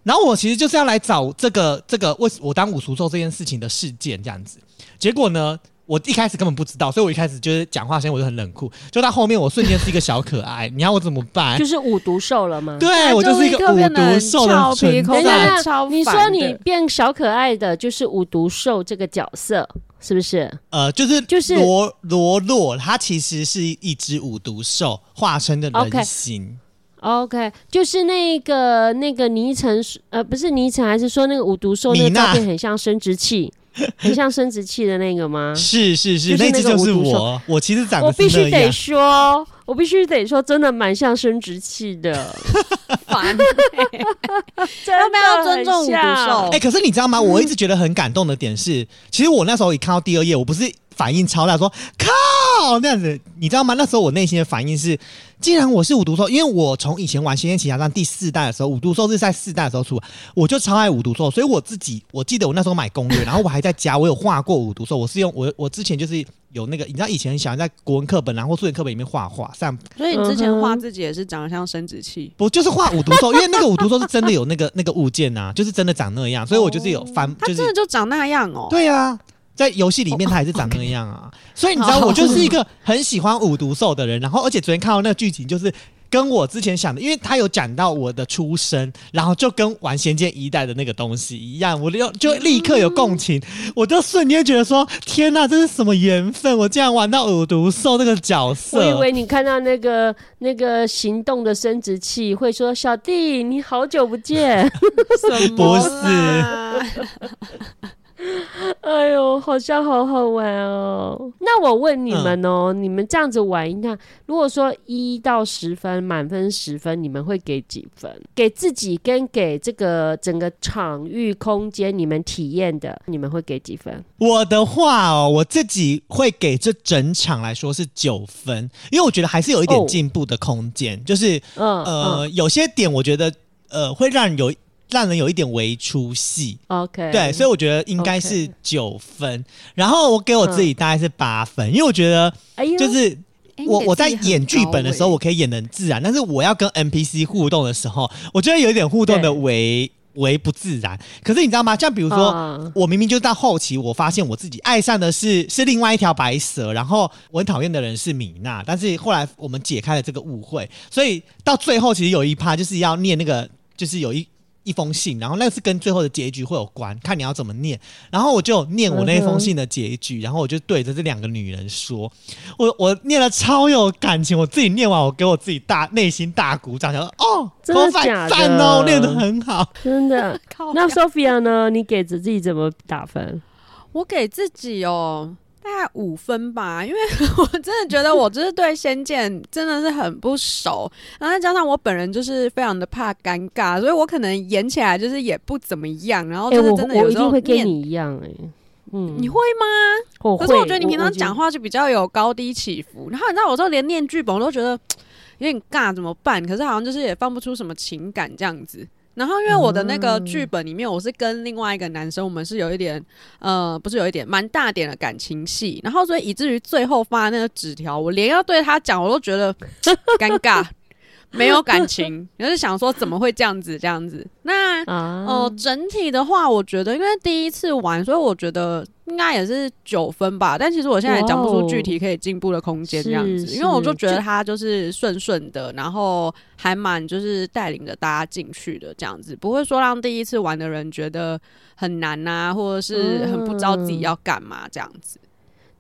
[0.02, 4.58] 然后我其实就是要来找这个这个为我当五毒兽这件事情的事件这样子。
[4.98, 5.58] 结果呢？
[5.86, 11.56] 我一开始根本不知道，所以我一开始就是讲话声我就很冷酷，就到后面我瞬间是一个小可爱，你要我怎么办？
[11.58, 12.76] 就是五毒兽了吗？
[12.80, 15.62] 对，我就是一个五毒兽的存在。
[15.88, 19.68] 你说你变小可爱的就是五毒兽这个角色，
[20.00, 20.52] 是不是？
[20.70, 26.58] 呃，就是就是罗罗洛，它其实是一只五毒兽化身的人形。
[27.00, 33.52] OK，就是那个那个泥尘，呃，不是泥尘，还是说那个五毒兽那个照片很像生殖器？
[33.96, 35.54] 很像生殖器的那个吗？
[35.54, 37.40] 是是是，那只就是我。
[37.46, 42.34] 我其实长得我必须得说，我必须得说，真的蛮像生殖器的。
[43.06, 46.48] 烦， 要不要尊重五毒兽？
[46.52, 47.20] 哎，可是你知道吗？
[47.20, 52.08] 我一直觉得很感动的点是，其实我那时候一看到第二页，我不是反应超大，说靠
[52.60, 53.74] 哦那样子，你知道吗？
[53.74, 54.98] 那时候我内心的反应是。
[55.38, 60.00] 既然我是五毒兽，因为我从以前玩《仙剑奇侠传》第四代的时候，五毒兽是在四代的时候出，
[60.34, 73.34] 我就超爱五毒兽，所以我自己我记得我那时候买攻略，然后我还在家，我有画过五毒兽，我是用我我之前就是有那个，你知道以前很喜欢在国文课本然后数学课本里面画画，像所以你之前画自己也是长得像生殖器，不就是画五毒兽？
[73.34, 79.18] 因为那个五毒兽是真的有那个那个物件呐，就是真的长那样，所以我就是有翻，它真的就长那样哦，对啊。
[79.56, 84.20] 在游戏里面，他还是长那样啊， 所以你知道，我就是一个很喜欢五毒兽的人。
[84.20, 85.72] 然后，而且昨天看到那个剧情，就是
[86.08, 93.42] 跟我之前想的，因为他有讲到我的出生，然后就跟玩《仙剑一代》的那个东西一样，我就就立刻有共情，
[93.74, 96.56] 我就瞬间觉得说：天哪，这是什么缘分？
[96.58, 98.78] 我竟然玩到五毒兽这个角色。
[98.78, 104.70] 我以为你看到那个那个行动的生殖器，会说：小弟，你好久不见。
[105.56, 105.88] 不是。
[108.80, 111.32] 哎呦，好像好好玩哦！
[111.40, 118.10] 那我问你们哦，你们这样子玩，一下，如果说一到十分，满分十分，你们会给几分？
[118.34, 124.04] 给自己跟给这个整个场域空间，你们体验的，你们会给几分？
[124.18, 133.32] 我的话哦，我自己会给这整场来说是九分，因为我觉得还是有一点进步的空间，就是嗯呃，有些点我觉得
[133.70, 134.52] 呃会让人有。
[134.88, 139.44] 让人有一点微出戏，OK，对，所以我觉得应该是九分。
[139.74, 142.32] 然后我给我自己大概是八分，因为我觉得，
[142.78, 143.18] 就是
[143.66, 150.96] 我我在演剧本的时候，我可以演的很自然，但是我要跟 NPC 互动的时候，我觉得有一点互动的微微不自然。
[151.24, 151.74] 可是你知道吗？
[151.74, 164.24] 像比如说，我明明就到后期，我发现我自己爱上的是是另外一条白蛇，然后我很讨厌的人是米娜，但是后来我们解开了这个误会，所以到最后其实有一趴就是要念那个，就是有一。
[164.66, 167.78] 一封信，然后那是跟最后的结局会有关，看你要怎么念。
[168.10, 172.10] 然后我就念我那封信的结局，然后我就对着这两个女人说，
[172.58, 179.72] 我我念了超有感情，我自己念完，我给我自己大内心大鼓掌，想说哦，真的假的赞哦，念得很好。
[179.82, 180.38] 真的。
[180.52, 181.70] 靠那 Sophia 呢？
[181.70, 183.40] 你给自己怎么打分？
[183.92, 186.98] 我给自己哦，大概五分吧，因为
[187.38, 198.30] 我真的觉得我就是对《仙剑》真的是很不熟，然后再加上我本人就是非常的怕尴尬，所以我可能演起来就是也不怎么样，然后哎、就是真的有时候定会跟念你一样哎、
[198.92, 199.66] 嗯，你会吗？
[200.20, 200.46] 我会。
[200.46, 204.78] 可是我觉得你平常讲话就比较有高低起伏，然后你知道，有时候连念剧本我都觉得
[205.38, 206.40] 有点尬，怎么办？
[206.46, 208.86] 可是好像就是也放不出什么情感这样子。
[209.16, 213.04] 然后因为我的那个剧本里面，我是跟另外一个男生，我们是有一点
[213.40, 219.52] 呃，不是有一点蛮大点的感情戏，然后所以以至于最后发那个纸条，我连要对他讲，我都觉得
[220.18, 220.64] 尴尬。
[221.32, 224.24] 没有感情，就是想说怎么会这样子这样子？
[224.42, 230.56] 那啊，哦，整体的话，我觉得因为第一次玩，所以我觉得应该也是九分吧。
[230.58, 241.40] 但其实我现在也讲不出具体可以进步的空间这样子，因为我就觉得他就是顺顺的，然后还蛮就是带领着大家进去的这样子，不会说让第一次玩的人觉得
[241.74, 245.18] 很难呐、或者是很不知道自己要干嘛这样子。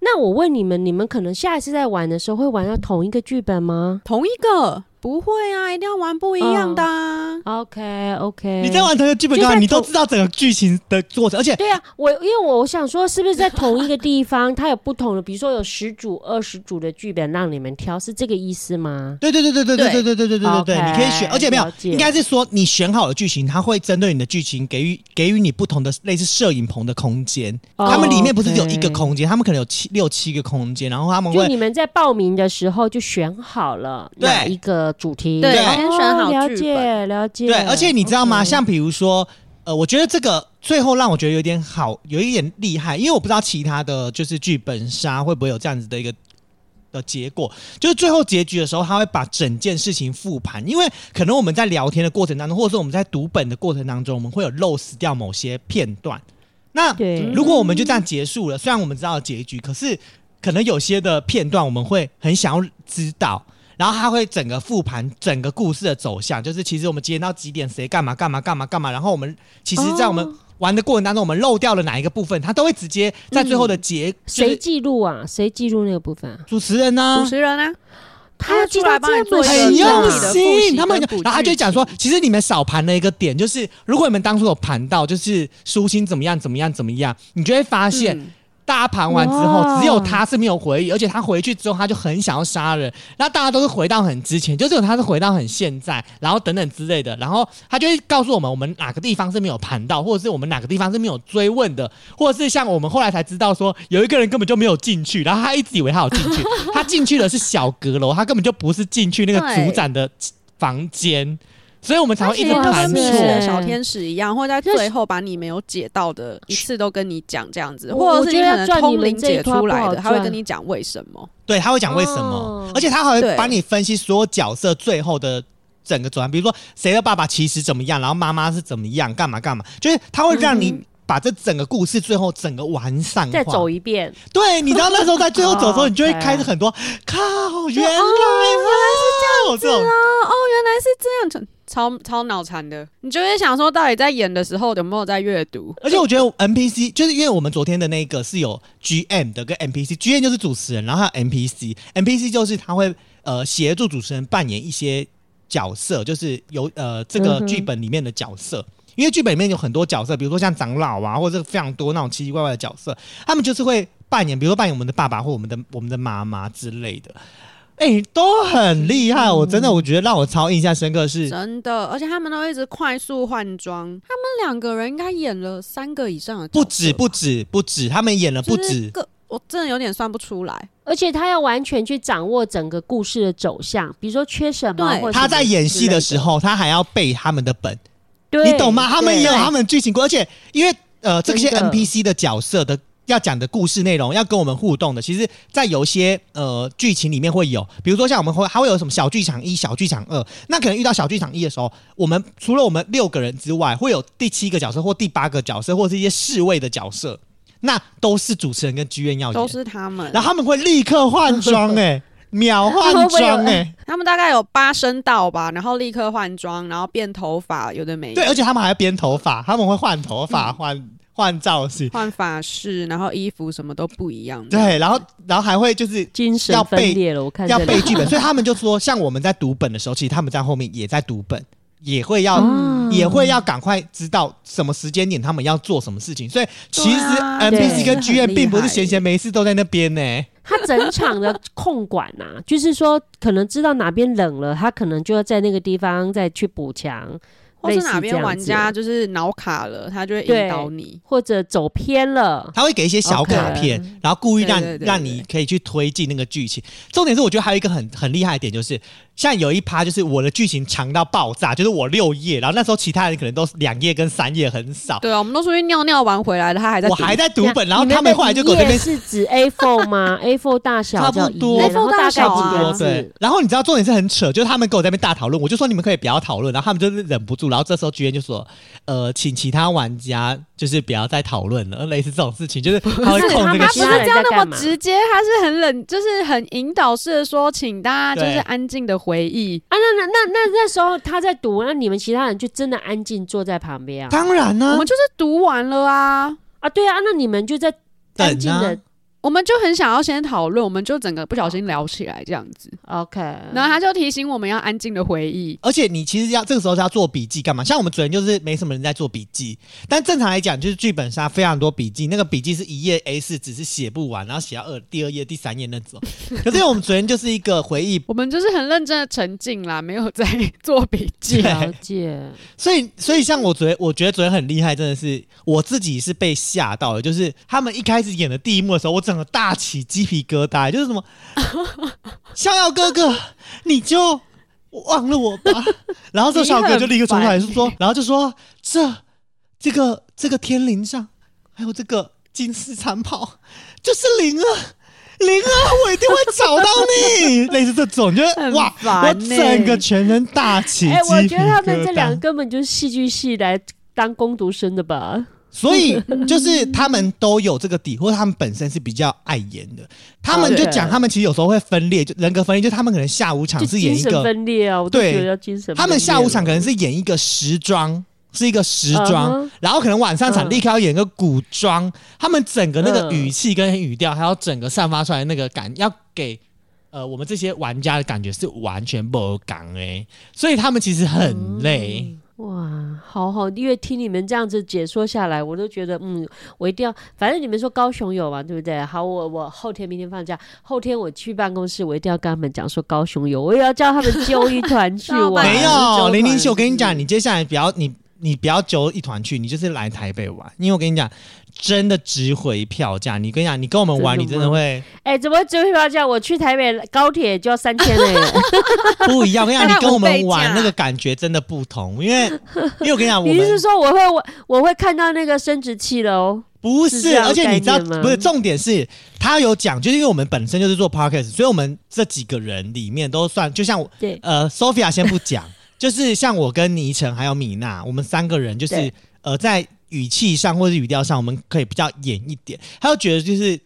[0.00, 7.36] 那我问你们，你们可能下一次在玩的时候会玩到同一个剧本吗同一个不会啊，一定要玩不一样的、啊。
[7.44, 9.58] ？OK OK，你在玩同一个剧本干嘛？
[9.58, 19.16] 你都知道整个剧情的过程，而且对啊，我因为我想说，是不是在同一个地方， 它有不同的，比如说有十组、二十组的剧本让你们挑，是这个意思吗？
[19.20, 27.58] 对对对对对对对对对对对你可以选，而且没有应该是说你选好了剧情，它会针对你的剧情给予给予你不同的类似摄影棚的空间。
[27.76, 37.46] 哦他们里面不是只有一个空间，他们可能有七六七个空间，然后他们会就你们在报名的时候就选好了对哪一个主题，对哦先选好了剧解了解。
[37.46, 39.26] 对，而且你知道吗像比如说，
[39.64, 46.12] 呃，我觉得这个最后让我觉得有点好，有一点厉害，因为我不知道其他的就是剧本杀会不会有这样子的一个。
[46.92, 56.18] 的结果就是最后结局的时候，他会把整件事情复盘，因为可能我们在聊天的过程当中，或者说我们在读本的过程当中，我们会有漏死掉某些片段。
[56.72, 56.96] 那
[57.34, 59.98] 如果我们就这样结束了，虽然我们知道结局，可是
[60.40, 63.44] 可能有些的片段我们会很想要知道，
[63.76, 70.26] 然后他会整个复盘整个故事的走向，就是其实我们几点到几点谁干嘛干嘛干嘛干嘛，然后我们其实，在我们
[70.58, 75.24] 玩的过程当中，我们漏掉了哪一个部分，他都会直接在最后的结，谁是记录啊？
[75.26, 76.38] 谁记录那个部分啊？
[76.46, 77.74] 主持人呢、主持人呢，
[78.38, 88.18] 他要记出来帮你做很用心，他们然后他就讲说，其实你们少盘了一个点，就是如果你们当初有盘到，就是舒心怎么样怎么样怎么样，你就会发现。
[88.18, 88.26] 嗯
[88.66, 92.92] 大家盘完之后，只有他是没有回忆，而且他回去之后，他就很想要杀人。
[93.16, 97.16] 然后大家都是回到很之前，就只有他是回到很现在，然后等等之类的。
[97.16, 101.88] 然后他就会告诉我们，我们哪个地方是没有盘到，或者是我们哪个地方是没有追问的，
[102.18, 106.42] 或者是像我们后来才知道说，有一个人根本就没有进去，然后他一直以为他有进去，
[106.74, 110.10] 他进去的是小阁楼，他根本就不是进去那个对主展的
[110.58, 111.38] 房间，
[111.86, 113.12] 所以我们才会一直就盘跟错。
[113.12, 121.28] 密室的小天使一样，会在最后把你没有解到的一次都跟你讲这样子，或者是你可能我觉得要赚你通灵解出来的，他会跟你讲为什么。
[121.46, 125.42] 对，他会讲为什么，哦而且他还会帮你分析所有角色最后的
[125.84, 133.32] 整个走向，比如说谁的爸爸其实怎么样，然后妈妈是怎么样，干嘛干嘛，就是他会让你嗯把这整个故事最后整个完善化。
[133.32, 136.68] 再走一遍，对，你知道那时候在最后走的时候，哦你就会开始很多，
[137.06, 137.16] 靠，
[137.68, 138.04] 原来哦
[138.42, 139.92] 原来是这样，这种啊，
[140.24, 140.86] 哦，原来是
[141.30, 142.88] 这样，超超脑残的。
[143.02, 145.74] 你就会想说，到底在演的时候有没有在阅读？
[145.82, 155.06] 而且我觉得 NPC 就是因为我们昨天的那个是有 GM 的跟 NPC，GM 就是主持人，然后还有 NPC，NPC 就是他会呃协助主持人扮演一些
[155.50, 158.64] 角色，就是有呃这个剧本里面的角色。
[158.94, 162.96] 因为剧本里面有很多角色，比如说像长老啊，或者是非常多那种奇奇怪怪的角色，
[163.26, 167.14] 他们就是会扮演，比如说扮演我们的爸爸或我们的我们的妈妈之类的，
[167.76, 169.30] 哎、都很厉害。
[169.30, 180.68] 我真的我觉得让我超印象深刻是，真的，而且他们都一直快速换装，他们两个人应该演了三个以上的不止不止不止，他们演了不止，就是个，我真的有点算不出来。
[180.84, 187.78] 而且他要完全去掌握整个故事的走向，比如说缺什么，对或者他在演戏的时候，他还要背他们的本。
[188.30, 188.88] 对你懂吗？
[188.88, 207.18] 他们也有他们的剧情故，而且因为呃这些 NPC 的角色的要讲的故事内容要跟我们互动的，其实，在有一些呃剧情里面会有，比如说像我们会还会有什么小剧场一、小剧场二，那可能遇到小剧场一的时候，我们除了我们六个人之外，会有第七个角色或第八个角色，或是一些侍卫的角色，
[207.60, 210.10] 那都是主持人跟剧院要演，都是他们。
[210.12, 212.02] 然后他们会立刻换装、哎。
[212.30, 218.16] 秒换装哎、他们大概有八声道吧，然后立刻换装，然后变头发，有的没的。
[218.16, 220.76] 对，而且他们还要编头发，他们会换头发、 换
[221.16, 224.46] 换造型，换发饰，然后衣服什么都不一样。
[224.50, 231.42] 对，然后然后还会就是精神要背分裂了，我看要背剧本，所以他们就说，像我们在读本的时候，其实他们在后面也在读本，
[231.80, 236.30] 也会要、哦也会要赶快知道什么时间点他们要做什么事情。
[236.30, 240.24] 所以其实 NPC 跟对 GM 并不是闲闲没事都在那边呢。
[240.44, 247.18] 他整场的控管呐、就是说可能知道哪边冷了，他可能就要在那个地方再去补强，
[247.58, 251.00] 或是哪边玩家就是脑卡了，他就会引导你。
[251.02, 252.50] 或者走偏了。
[252.54, 256.62] 他会给一些小卡片然后故意让让你可以去推进那个剧情。
[256.92, 258.80] 重点是，我觉得还有一个很很厉害的点，就是
[259.16, 264.98] 像有一趴，就是我的剧情长到爆炸，就是我六页，然后那时候其他人可能都是两页跟三页，很少。
[265.00, 266.88] 对啊，我们都出去尿尿完回来了，他还在。
[266.88, 270.18] 我还在读本，然后他们后来就给我这边的一页是指 A4 吗？
[270.22, 278.46] A4 大小差不多页然后 A4 大大小啊几个多对？，然后你知道重点是很扯，就是他们跟我在那边大讨论，我就说你们可以不要讨论，然后他们就是忍不住，然后这时候居然就说，
[278.84, 289.62] 呃，请其他玩家就是不要再讨论了，类似这种事情，就是 他会不是控这个他不是这样那么直接，他是很冷，就是很引导式的说，请大家就是安静的回忆。
[289.68, 294.10] 啊，那那那那那时候他在读，那你们其他人就真的安静坐在旁边啊？
[294.10, 297.72] 当然呢、我们就是读完了啊，啊，对啊，那你们就在
[298.16, 298.82] 安静的等啊。
[299.26, 302.70] 我们就很想要先讨论，我们就整个不小心聊起来这样子。
[302.84, 303.20] OK，
[303.52, 305.58] 然后他就提醒我们要安静的回忆。
[305.62, 307.64] 而且你其实要这个时候是要做笔记干嘛？
[307.64, 309.58] 像我们昨天就是没什么人在做笔记，
[309.88, 316.00] 但正常来讲就是剧本杀非常多笔记，那个笔记是一页 A 四，只是写不完，然后写到二第二页、第三页那种。
[316.44, 320.24] 可是我们昨天就是一个回忆，我们就是很认真的沉浸啦，没有在
[320.62, 321.42] 做笔记。
[321.42, 322.22] 了解。
[322.56, 331.02] 所以所以像我昨天，我觉得昨天很厉害，真的是我自己是被吓到了，就是他们一开始演的第一幕的时候，我整个大起鸡皮疙瘩，就是什么
[332.34, 333.16] 逍遥哥哥，
[333.64, 334.20] 你就
[334.70, 335.64] 忘了我吧。
[336.12, 338.94] 然后这小哥就立刻冲出来就说，然后就说这
[339.58, 341.08] 这个这个天灵上
[341.52, 343.38] 还有这个金丝长袍，
[343.82, 344.44] 就是灵儿。
[345.18, 345.50] 灵儿，
[345.86, 346.64] 我一定会找到
[347.24, 347.46] 你。
[347.48, 351.00] 类似这种，就哇，我欸整个全身大起哎。
[351.04, 353.58] 我觉得他们这两个根本就是戏剧系来
[353.94, 355.26] 当攻读生的吧？
[355.56, 359.88] 所以就是他们都有这个底，或者他们本身是比较爱演的。
[360.22, 364.82] 他们就 讲，他们其实有时候会分裂，就人格分裂，就他们可能下午场是演一个，分裂啊！
[364.82, 365.24] 我都对。
[365.74, 368.04] 他们下午场可能是演一个时装。
[368.32, 376.38] 是一个时装然后可能晚上场嗯立刻要演个古装，他们整个那个嗯语气跟语调，还有整个散发出来那个感，要给
[376.90, 382.14] 呃我们这些玩家的感觉是完全不港哎，所以他们其实很累。
[382.36, 382.70] 哇，
[383.02, 386.28] 好好，因为听你们这样子解说下来，我都觉得，嗯，
[386.58, 388.84] 我一定要，反正你们说高雄有嘛，对不对？
[388.84, 395.46] 好，我我后天明天放假，后天我去办公室，我一定要跟他们讲说高雄有，我也要叫他们揪一团去 玩。
[395.46, 401.10] 没有，零零秀，我跟你讲，你接下来不要你你不要揪一团去，你就是来台北玩，因为我跟你讲，
[401.58, 403.18] 真的值回票价。
[403.18, 406.08] 你跟你讲，你跟我们玩，你真的会哎、怎么只会要这样？
[406.08, 408.14] 我去台北高铁就要三千嘞。
[409.06, 409.44] 不一样。
[409.44, 412.26] 我跟你讲，你跟我们玩那个感觉真的不同，因为
[412.80, 416.42] 因为我跟你讲， 我你是说我会我我会看到那个生殖器了哦？
[416.60, 418.88] 不是，是而且你知道吗不是重点是，
[419.20, 425.44] 他有讲，就是因为我们本身就是做 podcast，所以我们这几个人里面都算，就像我对，呃，Sophia 先不讲，
[425.78, 432.58] 就是像我跟倪晨还有米娜，我们三个人就是呃，在语气上或者语调上，我们可以比较演一点。
[432.80, 433.58] 他就觉得就是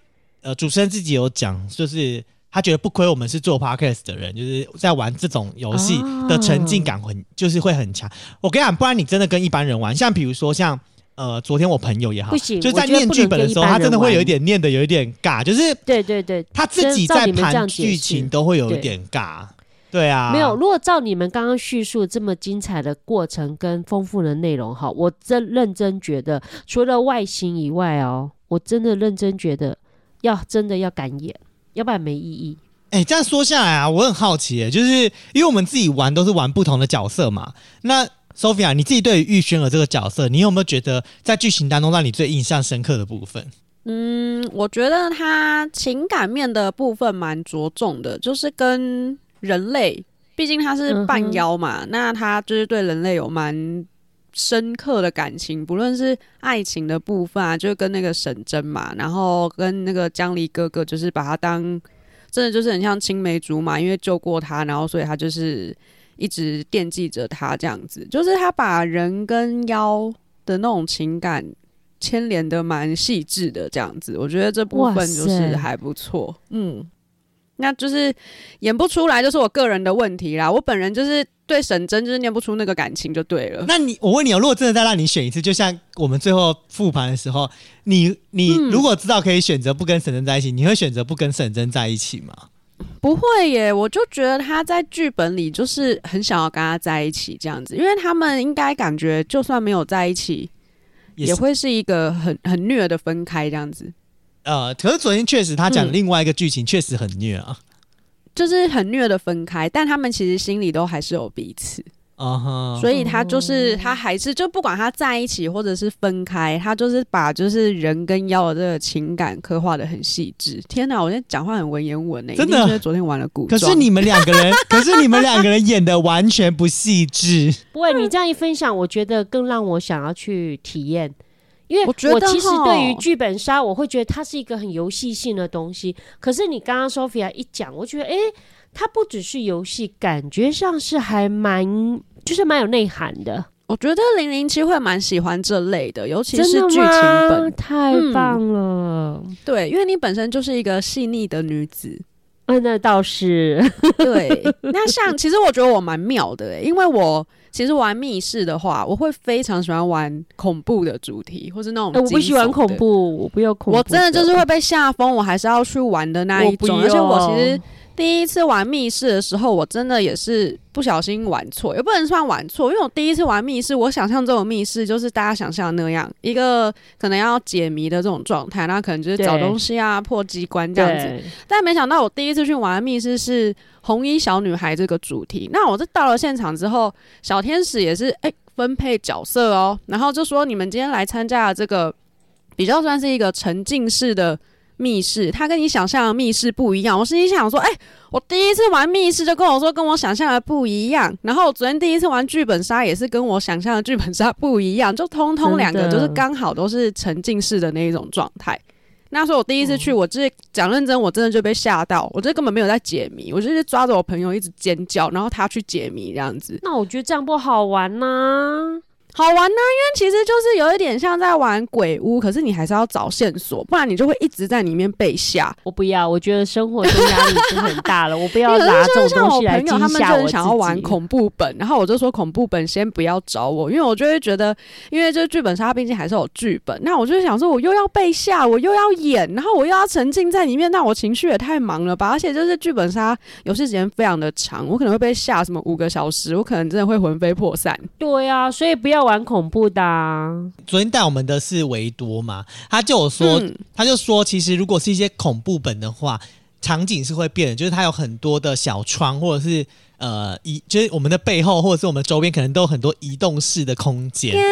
[0.43, 8.11] 呃，主持人自己有讲，就是他觉得不亏我们是做 podcast 的人，就是在玩这种游戏的沉浸感很、就是会很强。
[8.41, 10.79] 我跟你讲，不然你真的跟一般人玩，像比如说像。
[11.17, 19.47] 呃，昨天我朋友也好，就在念剧本的时候，他真的会有一玩点念的有一点尬，就是对对对，他自己在盘剧情都会有一对点尬。
[19.91, 29.77] 对啊，没有，如果照你们刚刚叙述这么精彩的过程跟丰富的内容哈，我真认真觉得，除了外形以外哦，我真的认真觉得
[30.23, 31.35] 要真的要敢演，
[31.75, 32.57] 要不然没意义。
[32.91, 34.91] 哎、这样说下来啊，我很好奇、欸，就是
[35.33, 37.53] 因为我们自己玩都是玩不同的角色嘛。
[37.83, 38.05] 那
[38.37, 43.47] Sophia，你自己对于玉轩儿这个角色，你有没有觉得在剧情当中让你最印象深刻的部分？
[43.85, 50.05] 嗯，我觉得他情感面的部分蛮着重的，就是跟人类，
[50.37, 53.85] 毕竟他是半妖嘛，那他就是对人类有蛮
[54.33, 61.63] 深刻的感情，不论是爱情的部分啊，就跟那个沈真嘛，然后跟那个江离哥哥，就是把他当
[62.31, 65.77] 真的就是很像青梅竹马，因为救过他，然后所以他就是
[66.17, 70.13] 一直惦记着他这样子，就是他把人跟妖
[70.47, 71.45] 的那种情感
[71.99, 76.35] 牵连的蛮细致的这样子，我觉得这部分就是还不错。
[76.51, 76.89] 嗯，
[77.61, 78.13] 那就是
[78.61, 80.51] 演不出来，就是我个人的问题啦。
[80.51, 83.65] 我本人就是对沈真就是念不出那个感情就对了。
[83.69, 87.51] 那你我问你哦，如果真的再让你选一次，就像我们最后复盘的时候，
[87.85, 92.35] 你你嗯如果知道可以选择不跟沈真在一起，你会选择不跟沈真在一起吗？
[92.99, 100.49] 不会耶，我就觉得他在剧本里就是很想要跟他在一起这样子，因为他们应该感觉就算没有在一起，
[101.15, 103.93] 也是会是一个很很虐的分开这样子，
[104.43, 107.59] 呃，可是昨天确实他讲嗯另外一个剧情确实很虐啊。
[108.35, 111.85] 就是很虐的分开，但他们其实心里都还是有彼此。
[112.15, 120.63] 啊哈，所以他就是他还是就不管他在一起或者是分开，他就是把就是人跟妖的这个情感刻画的很细致。
[120.69, 123.59] 天哪，我现在讲话很文言文呢、真的昨天玩了古装。
[123.59, 127.55] 可是你们两个人，可是你们两个人演的完全不细致。
[127.73, 131.11] 不会，你这样一分享，我觉得更让我想要去体验。
[131.71, 135.95] 因为我觉得其实吼对于剧本杀，我会觉得它是一个很游戏性的东西。
[136.19, 138.17] 可是你刚刚 Sophia 一讲，我觉得诶，
[138.75, 141.65] 它不只是游戏，感觉上是还蛮
[142.25, 143.45] 就是蛮有内涵的。
[143.69, 146.83] 我觉得零零七会蛮喜欢这类的，尤其是剧情
[147.29, 147.53] 本。
[147.53, 149.23] 太嗯棒了！
[149.45, 151.97] 对，因为你本身就是一个细腻的女子。
[152.47, 153.65] 嗯、那倒是。
[153.97, 162.67] 对，那像其实我觉得我蛮妙的、欸，因为我其实玩密室的话，我会非常喜欢玩恐怖的主题，或是那种、呃我不喜欢恐。
[162.77, 163.79] 怖，我不要恐怖。
[163.79, 166.81] 我真的就是会被吓疯，我还是要去玩的那一种。
[166.81, 167.61] 而且我其实
[168.01, 181.23] 第一次玩密室的时候，我真的也是不小心玩错，也不能算玩错，因为我第一次玩密室，我想象中的密室就是大家想象的那样，一个可能要解谜的这种状态，那可能就是找东西啊、破机关这样子。
[181.47, 185.51] 但没想到我第一次去玩密室是红衣小女孩这个主题。
[185.53, 186.91] 那我这到了现场之后，
[187.21, 191.95] 小天使也是哎、分配角色哦，然后就说你们今天来参加的这个
[192.57, 194.39] 比较算是一个沉浸式的
[194.81, 196.99] 密室，它跟你想象的密室不一样。
[196.99, 197.71] 我心里想说，哎、
[198.11, 208.59] 我第一次玩密室就跟我说跟我想象的不一样，然后我昨天第一次玩剧本杀也是跟我想象的剧本杀不一样，就通通两个就是刚好都是沉浸式的那一种状态。
[209.13, 218.81] 那时候我第一次去，我就是讲认真，我真的就被吓到，我这根本没有在解谜，我就是抓着我朋友一直尖叫，然后他去解谜这样子，那我觉得这样不好玩呐、
[219.15, 225.55] 好玩呢、因为其实就是有一点像在玩鬼屋，可是你还是要找线索，不然你就会一直在里面被吓。
[225.63, 234.55] 我不要，我觉得生活中压力已经很大了，我不要拿这种东西来惊朋友他们很想要玩恐怖本，然后我就说恐怖本先不要找我，因为我就会觉得，
[234.91, 247.79] 因为这剧本杀毕竟还是有剧本，那我就想说我又要被吓，我又要演，然后我又要沉浸在里面，那我情绪也太忙了吧，而且就是剧本杀游戏时间非常的长，我可能会被吓什么五个小时，我可能真的会魂飞魄散。
[247.99, 250.31] 对啊，所以不要玩恐怖的、啊。
[250.67, 256.21] 昨天带我们的是维多嘛，他就有说，嗯他就说，其实如果是一些恐怖本的话，
[256.61, 264.33] 场景是会变的，就是它有很多的小窗，或者是呃移，就是我们的背后或者是我们周边可能都有很多移动式的空间。
[264.33, 264.45] 天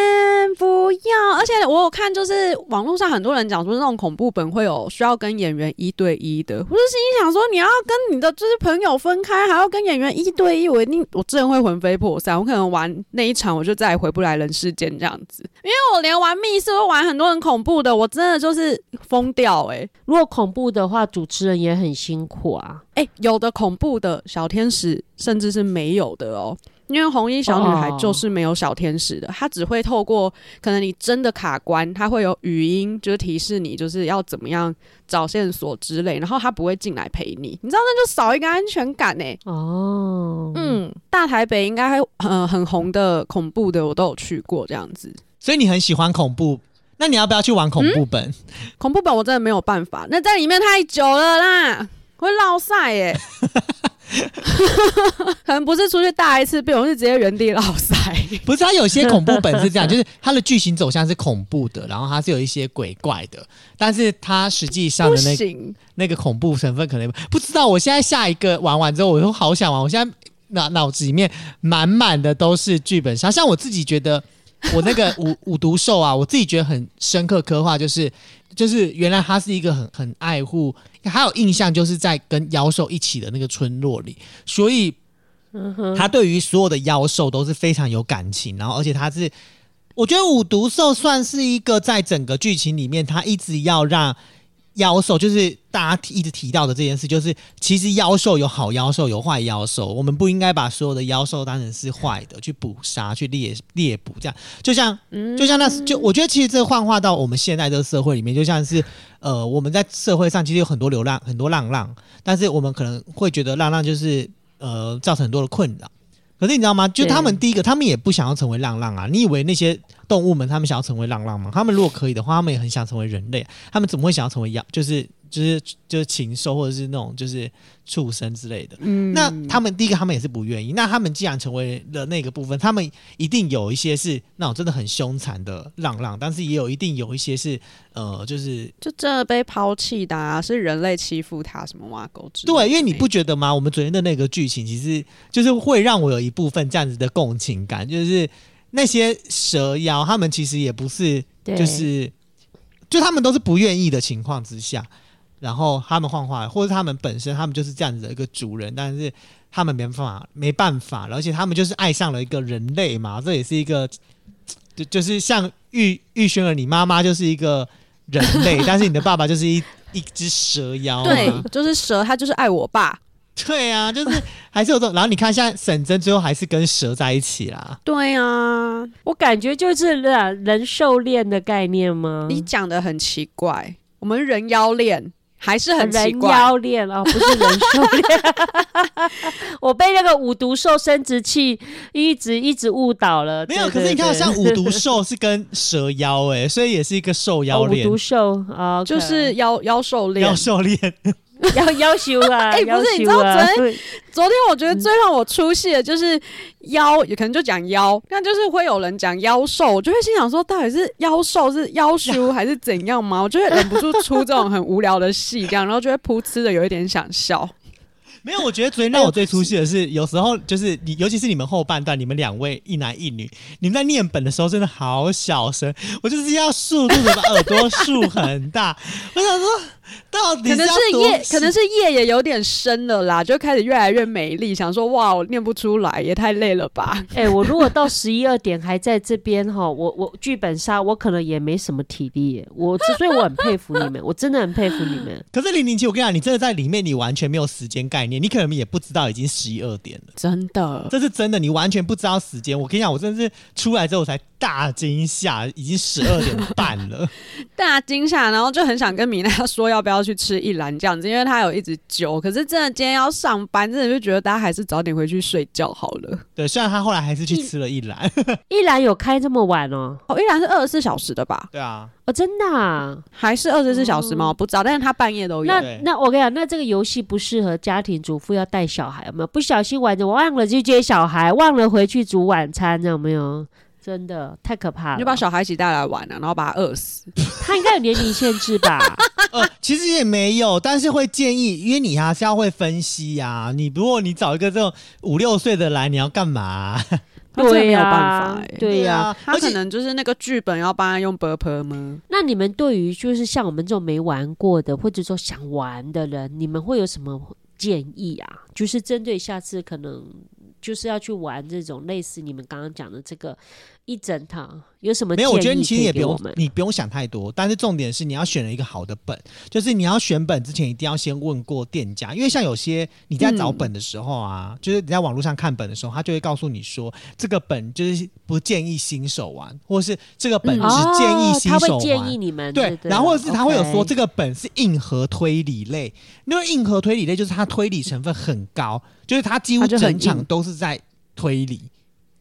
[0.89, 1.37] 不要！
[1.39, 6.57] 而且我有看，就是网络上很多人讲说，那种恐怖本会有需要跟演员一对一的。
[6.57, 12.39] 我就心想说，你要跟你的就是朋友分开，还要跟演员一对一，我一定我真的会魂飞魄散。
[12.39, 15.45] 我可能玩那一场，我就再也回不来人世间这样子。
[15.63, 22.81] 因为我连玩密室都玩很多很恐怖的，我真的就是疯掉哎、如果恐怖的话，主持人也很辛苦啊。
[22.95, 26.57] 哎、有的恐怖的小天使甚至是没有的哦。
[26.89, 34.75] 因为红衣小女孩哦就是没有小天使的，她只会透过可能你真的卡关，她会有语音，就是提示你就是要怎么样
[35.07, 46.59] 找线索之类，然后她不会进来陪你，你知道那就少一个安全感呢、哦，嗯，大台北应该还呃很红的恐怖的我都有去过这样子，所以你很喜欢恐怖，
[46.97, 48.35] 那你要不要去玩恐怖本？
[48.79, 53.17] 恐怖本我真的没有办法，那在里面太久了啦，会落晒耶。
[55.45, 57.95] 可能不是出去大一次病，我是直接原地老塞。
[58.45, 63.47] 不是，它有些恐怖本是这样，就是它的剧情走向是恐怖的，然后它是有一些鬼怪的，
[63.77, 67.67] 但是它实际上的那行，那个恐怖成分可能不知道。
[67.67, 69.83] 我现在下一个玩完之后，我都好想玩。
[69.83, 70.15] 我现在
[70.49, 71.31] 脑脑子里面
[71.61, 74.23] 满满的都是剧本杀，像我自己觉得，
[74.75, 78.13] 我那个五五毒兽啊，我自己觉得很深刻刻画，就是
[78.55, 84.95] 就是原来他是一个很很爱护，还有印象就是在跟妖兽一起的那个村落里，所以
[85.97, 89.31] 他对于所有的妖兽都是非常有感情，然后而且他是。
[89.95, 94.15] 我觉得五毒兽算是一个在整个剧情里面，他一直要让
[94.79, 104.99] 妖兽，就是大家一直提到的这件事，就是其实妖兽有好妖兽，有坏妖兽，我们不应该把所有的妖兽当成是坏的去捕杀、去猎猎捕，这样就像
[105.37, 108.83] 就像那就我觉得其实这幻化到我们现在这个社会里面，就像是
[109.21, 115.89] 呃我们在社会上其实有很多流浪很多浪浪，但是我们可能会觉得浪浪就是呃造成很多的困扰。
[116.41, 116.87] 可是你知道吗？
[116.87, 119.09] 就他们第一个，他们也不想要成为浪浪啊！
[119.11, 119.77] 你以为那些
[120.09, 121.51] 动物们他们想要成为浪浪吗？
[121.53, 123.47] 他们如果可以的话，他们也很想成为人类。
[123.71, 124.65] 他们怎么会想要成为羊？
[124.73, 127.51] 就是就是就是禽兽或者是那种就是
[127.85, 128.79] 畜生之类的。
[128.81, 130.73] 嗯，那他们第一个，他们也是不愿意。
[130.73, 137.61] 那他们既然成为了那个部分，他们一定有一些是那种真的很凶残的浪浪，但是也有一定有一些是
[137.93, 143.55] 呃，就是就真的被抛弃的，啊，是人类欺负他什么挖狗之对，因为你不觉得吗？
[143.55, 148.27] 我们昨天的那个剧情其实就是会让我有一部分这样子的共情感，就是
[148.71, 152.11] 那些蛇妖，他们其实也不是，就是
[152.91, 154.85] 就他们都是不愿意的情况之下。
[155.41, 159.13] 然后他们幻化，或者他们本身，他们就是这样子的一个主人，但是
[159.53, 163.89] 他们没办法，没办法，而且他们就是爱上了一个人类嘛，这也是一个，
[164.75, 167.69] 就就是像玉玉轩儿，你妈妈就是一个
[168.07, 169.63] 人类，但是你的爸爸就是一
[169.93, 172.99] 一只蛇妖，对，就是蛇，他就是爱我爸，
[173.47, 182.27] 对啊，就是还是有这种，然后你看，现在沈真最后还是跟蛇在一起啦，对啊，我感觉就是人兽恋的概念吗？
[182.29, 185.13] 你讲的很奇怪，我们人妖恋。
[185.41, 188.21] 还是很人妖恋哦，不是人兽恋。
[189.63, 191.57] 我被那个五毒兽生殖器
[191.93, 193.47] 一直一直误导了。
[193.47, 197.87] 没有，可是你看，像五毒兽是跟蛇妖哎，所以也是一个兽妖恋。
[197.87, 200.27] 五毒兽啊，就是妖妖兽恋。
[200.27, 200.77] 妖兽恋。
[201.55, 202.51] 要要求啊！
[202.53, 203.33] 哎，不是，你知道昨
[203.65, 203.75] 天
[204.11, 206.21] 昨天我觉得最让我出戏的就是
[206.61, 213.23] 妖，也可能就讲妖，那就是会有人讲妖兽，我就会心想说，到底是妖兽是妖修 还是怎样吗？
[213.23, 217.49] 我就会忍不住出这种很无聊的戏，这样，然后就会噗嗤的有一点想笑。
[218.23, 223.31] 没有，我觉得昨天让我最出戏的是，有时候就是你，尤其是你们后半段，你们两位一男一女，
[223.61, 225.73] 你们在念本的时候真的好小声，
[226.03, 228.77] 我就是要速度的把耳朵竖很大。
[229.15, 229.47] 我想说，
[230.11, 237.05] 到底可能是夜，可能是夜也有点深了啦，就开始越来越美丽，想说哇，我念不出来，也太累了吧？
[237.15, 242.45] 哎，我如果到十一二点还在这边哈，我我剧本杀，我可能也没什么体力。
[242.55, 245.25] 我所以我很佩服你们，我真的很佩服你们。
[245.33, 248.23] 可是零零七，我跟你讲，你真的在里面，你完全没有时间概念。
[248.23, 252.59] 你可能也不知道已经十一二点了，真的，这是真的，你完全不知道时间。
[252.59, 257.09] 我跟你讲，我真的是出来之后才大惊吓，已经十二点半了，
[257.57, 266.19] 大惊吓，然后就很想跟米娜说要不要去吃一兰这样子，因为他有一直揪，可是真的今天要上班，真的就觉得大家还是早点回去睡觉好了。
[266.35, 268.11] 对，虽然他后来还是去吃了一兰，
[268.49, 271.49] 一兰有开这么晚哦，哦，一兰是二十四小时的吧？
[271.53, 271.89] 对啊。
[272.07, 274.33] 哦，真的还是二十四小时吗？
[274.33, 275.45] 不知道，但是他半夜都有。
[275.45, 279.27] 那那我跟你讲，那这个游戏不适合家庭主妇要带小孩，有没有？
[279.27, 283.47] 不小心玩着忘了去接小孩，忘了回去煮晚餐，有没有？
[283.83, 284.97] 真的太可怕了！
[284.97, 287.07] 你就把小孩一起带来玩了，然后把他饿死。
[287.43, 288.79] 他应该有年龄限制吧？
[289.33, 293.53] 呃，其实也没有，但是会建议，因为你还是要会分析呀。
[293.55, 294.73] 你如果你找一个这种
[295.03, 296.81] 五六岁的来，你要干嘛？
[297.35, 301.97] 对呀，对呀，他可能就是那个剧本要帮他用 b u r p 吗？
[302.09, 307.21] 那你们对于就是像我们这种没玩过的，或者说想玩的人，你们会有什么
[307.57, 308.29] 建议啊？
[308.57, 310.05] 就是针对下次可能
[310.61, 313.37] 就是要去玩这种类似你们刚刚讲的这个。
[313.89, 314.47] 一整套
[314.81, 315.17] 有什么？
[315.17, 317.33] 没有，我觉得你其实也不用，你不用想太多。
[317.33, 331.81] 但是重点是你要选了一个好的本，就是你要选本之前一定要先问过店家，因为像有些你在找本的时候啊，就是你在网络上看本的时候，他就会告诉你说这个本就是不建议新手玩，或是这个本只建议新手玩。
[331.81, 335.91] 建议你们对，然后或者是他会有说这个本是硬核推理类，
[336.27, 340.81] 因为硬核推理类就是它推理成分很高，就是它几乎整场都是在
[341.15, 341.63] 推理。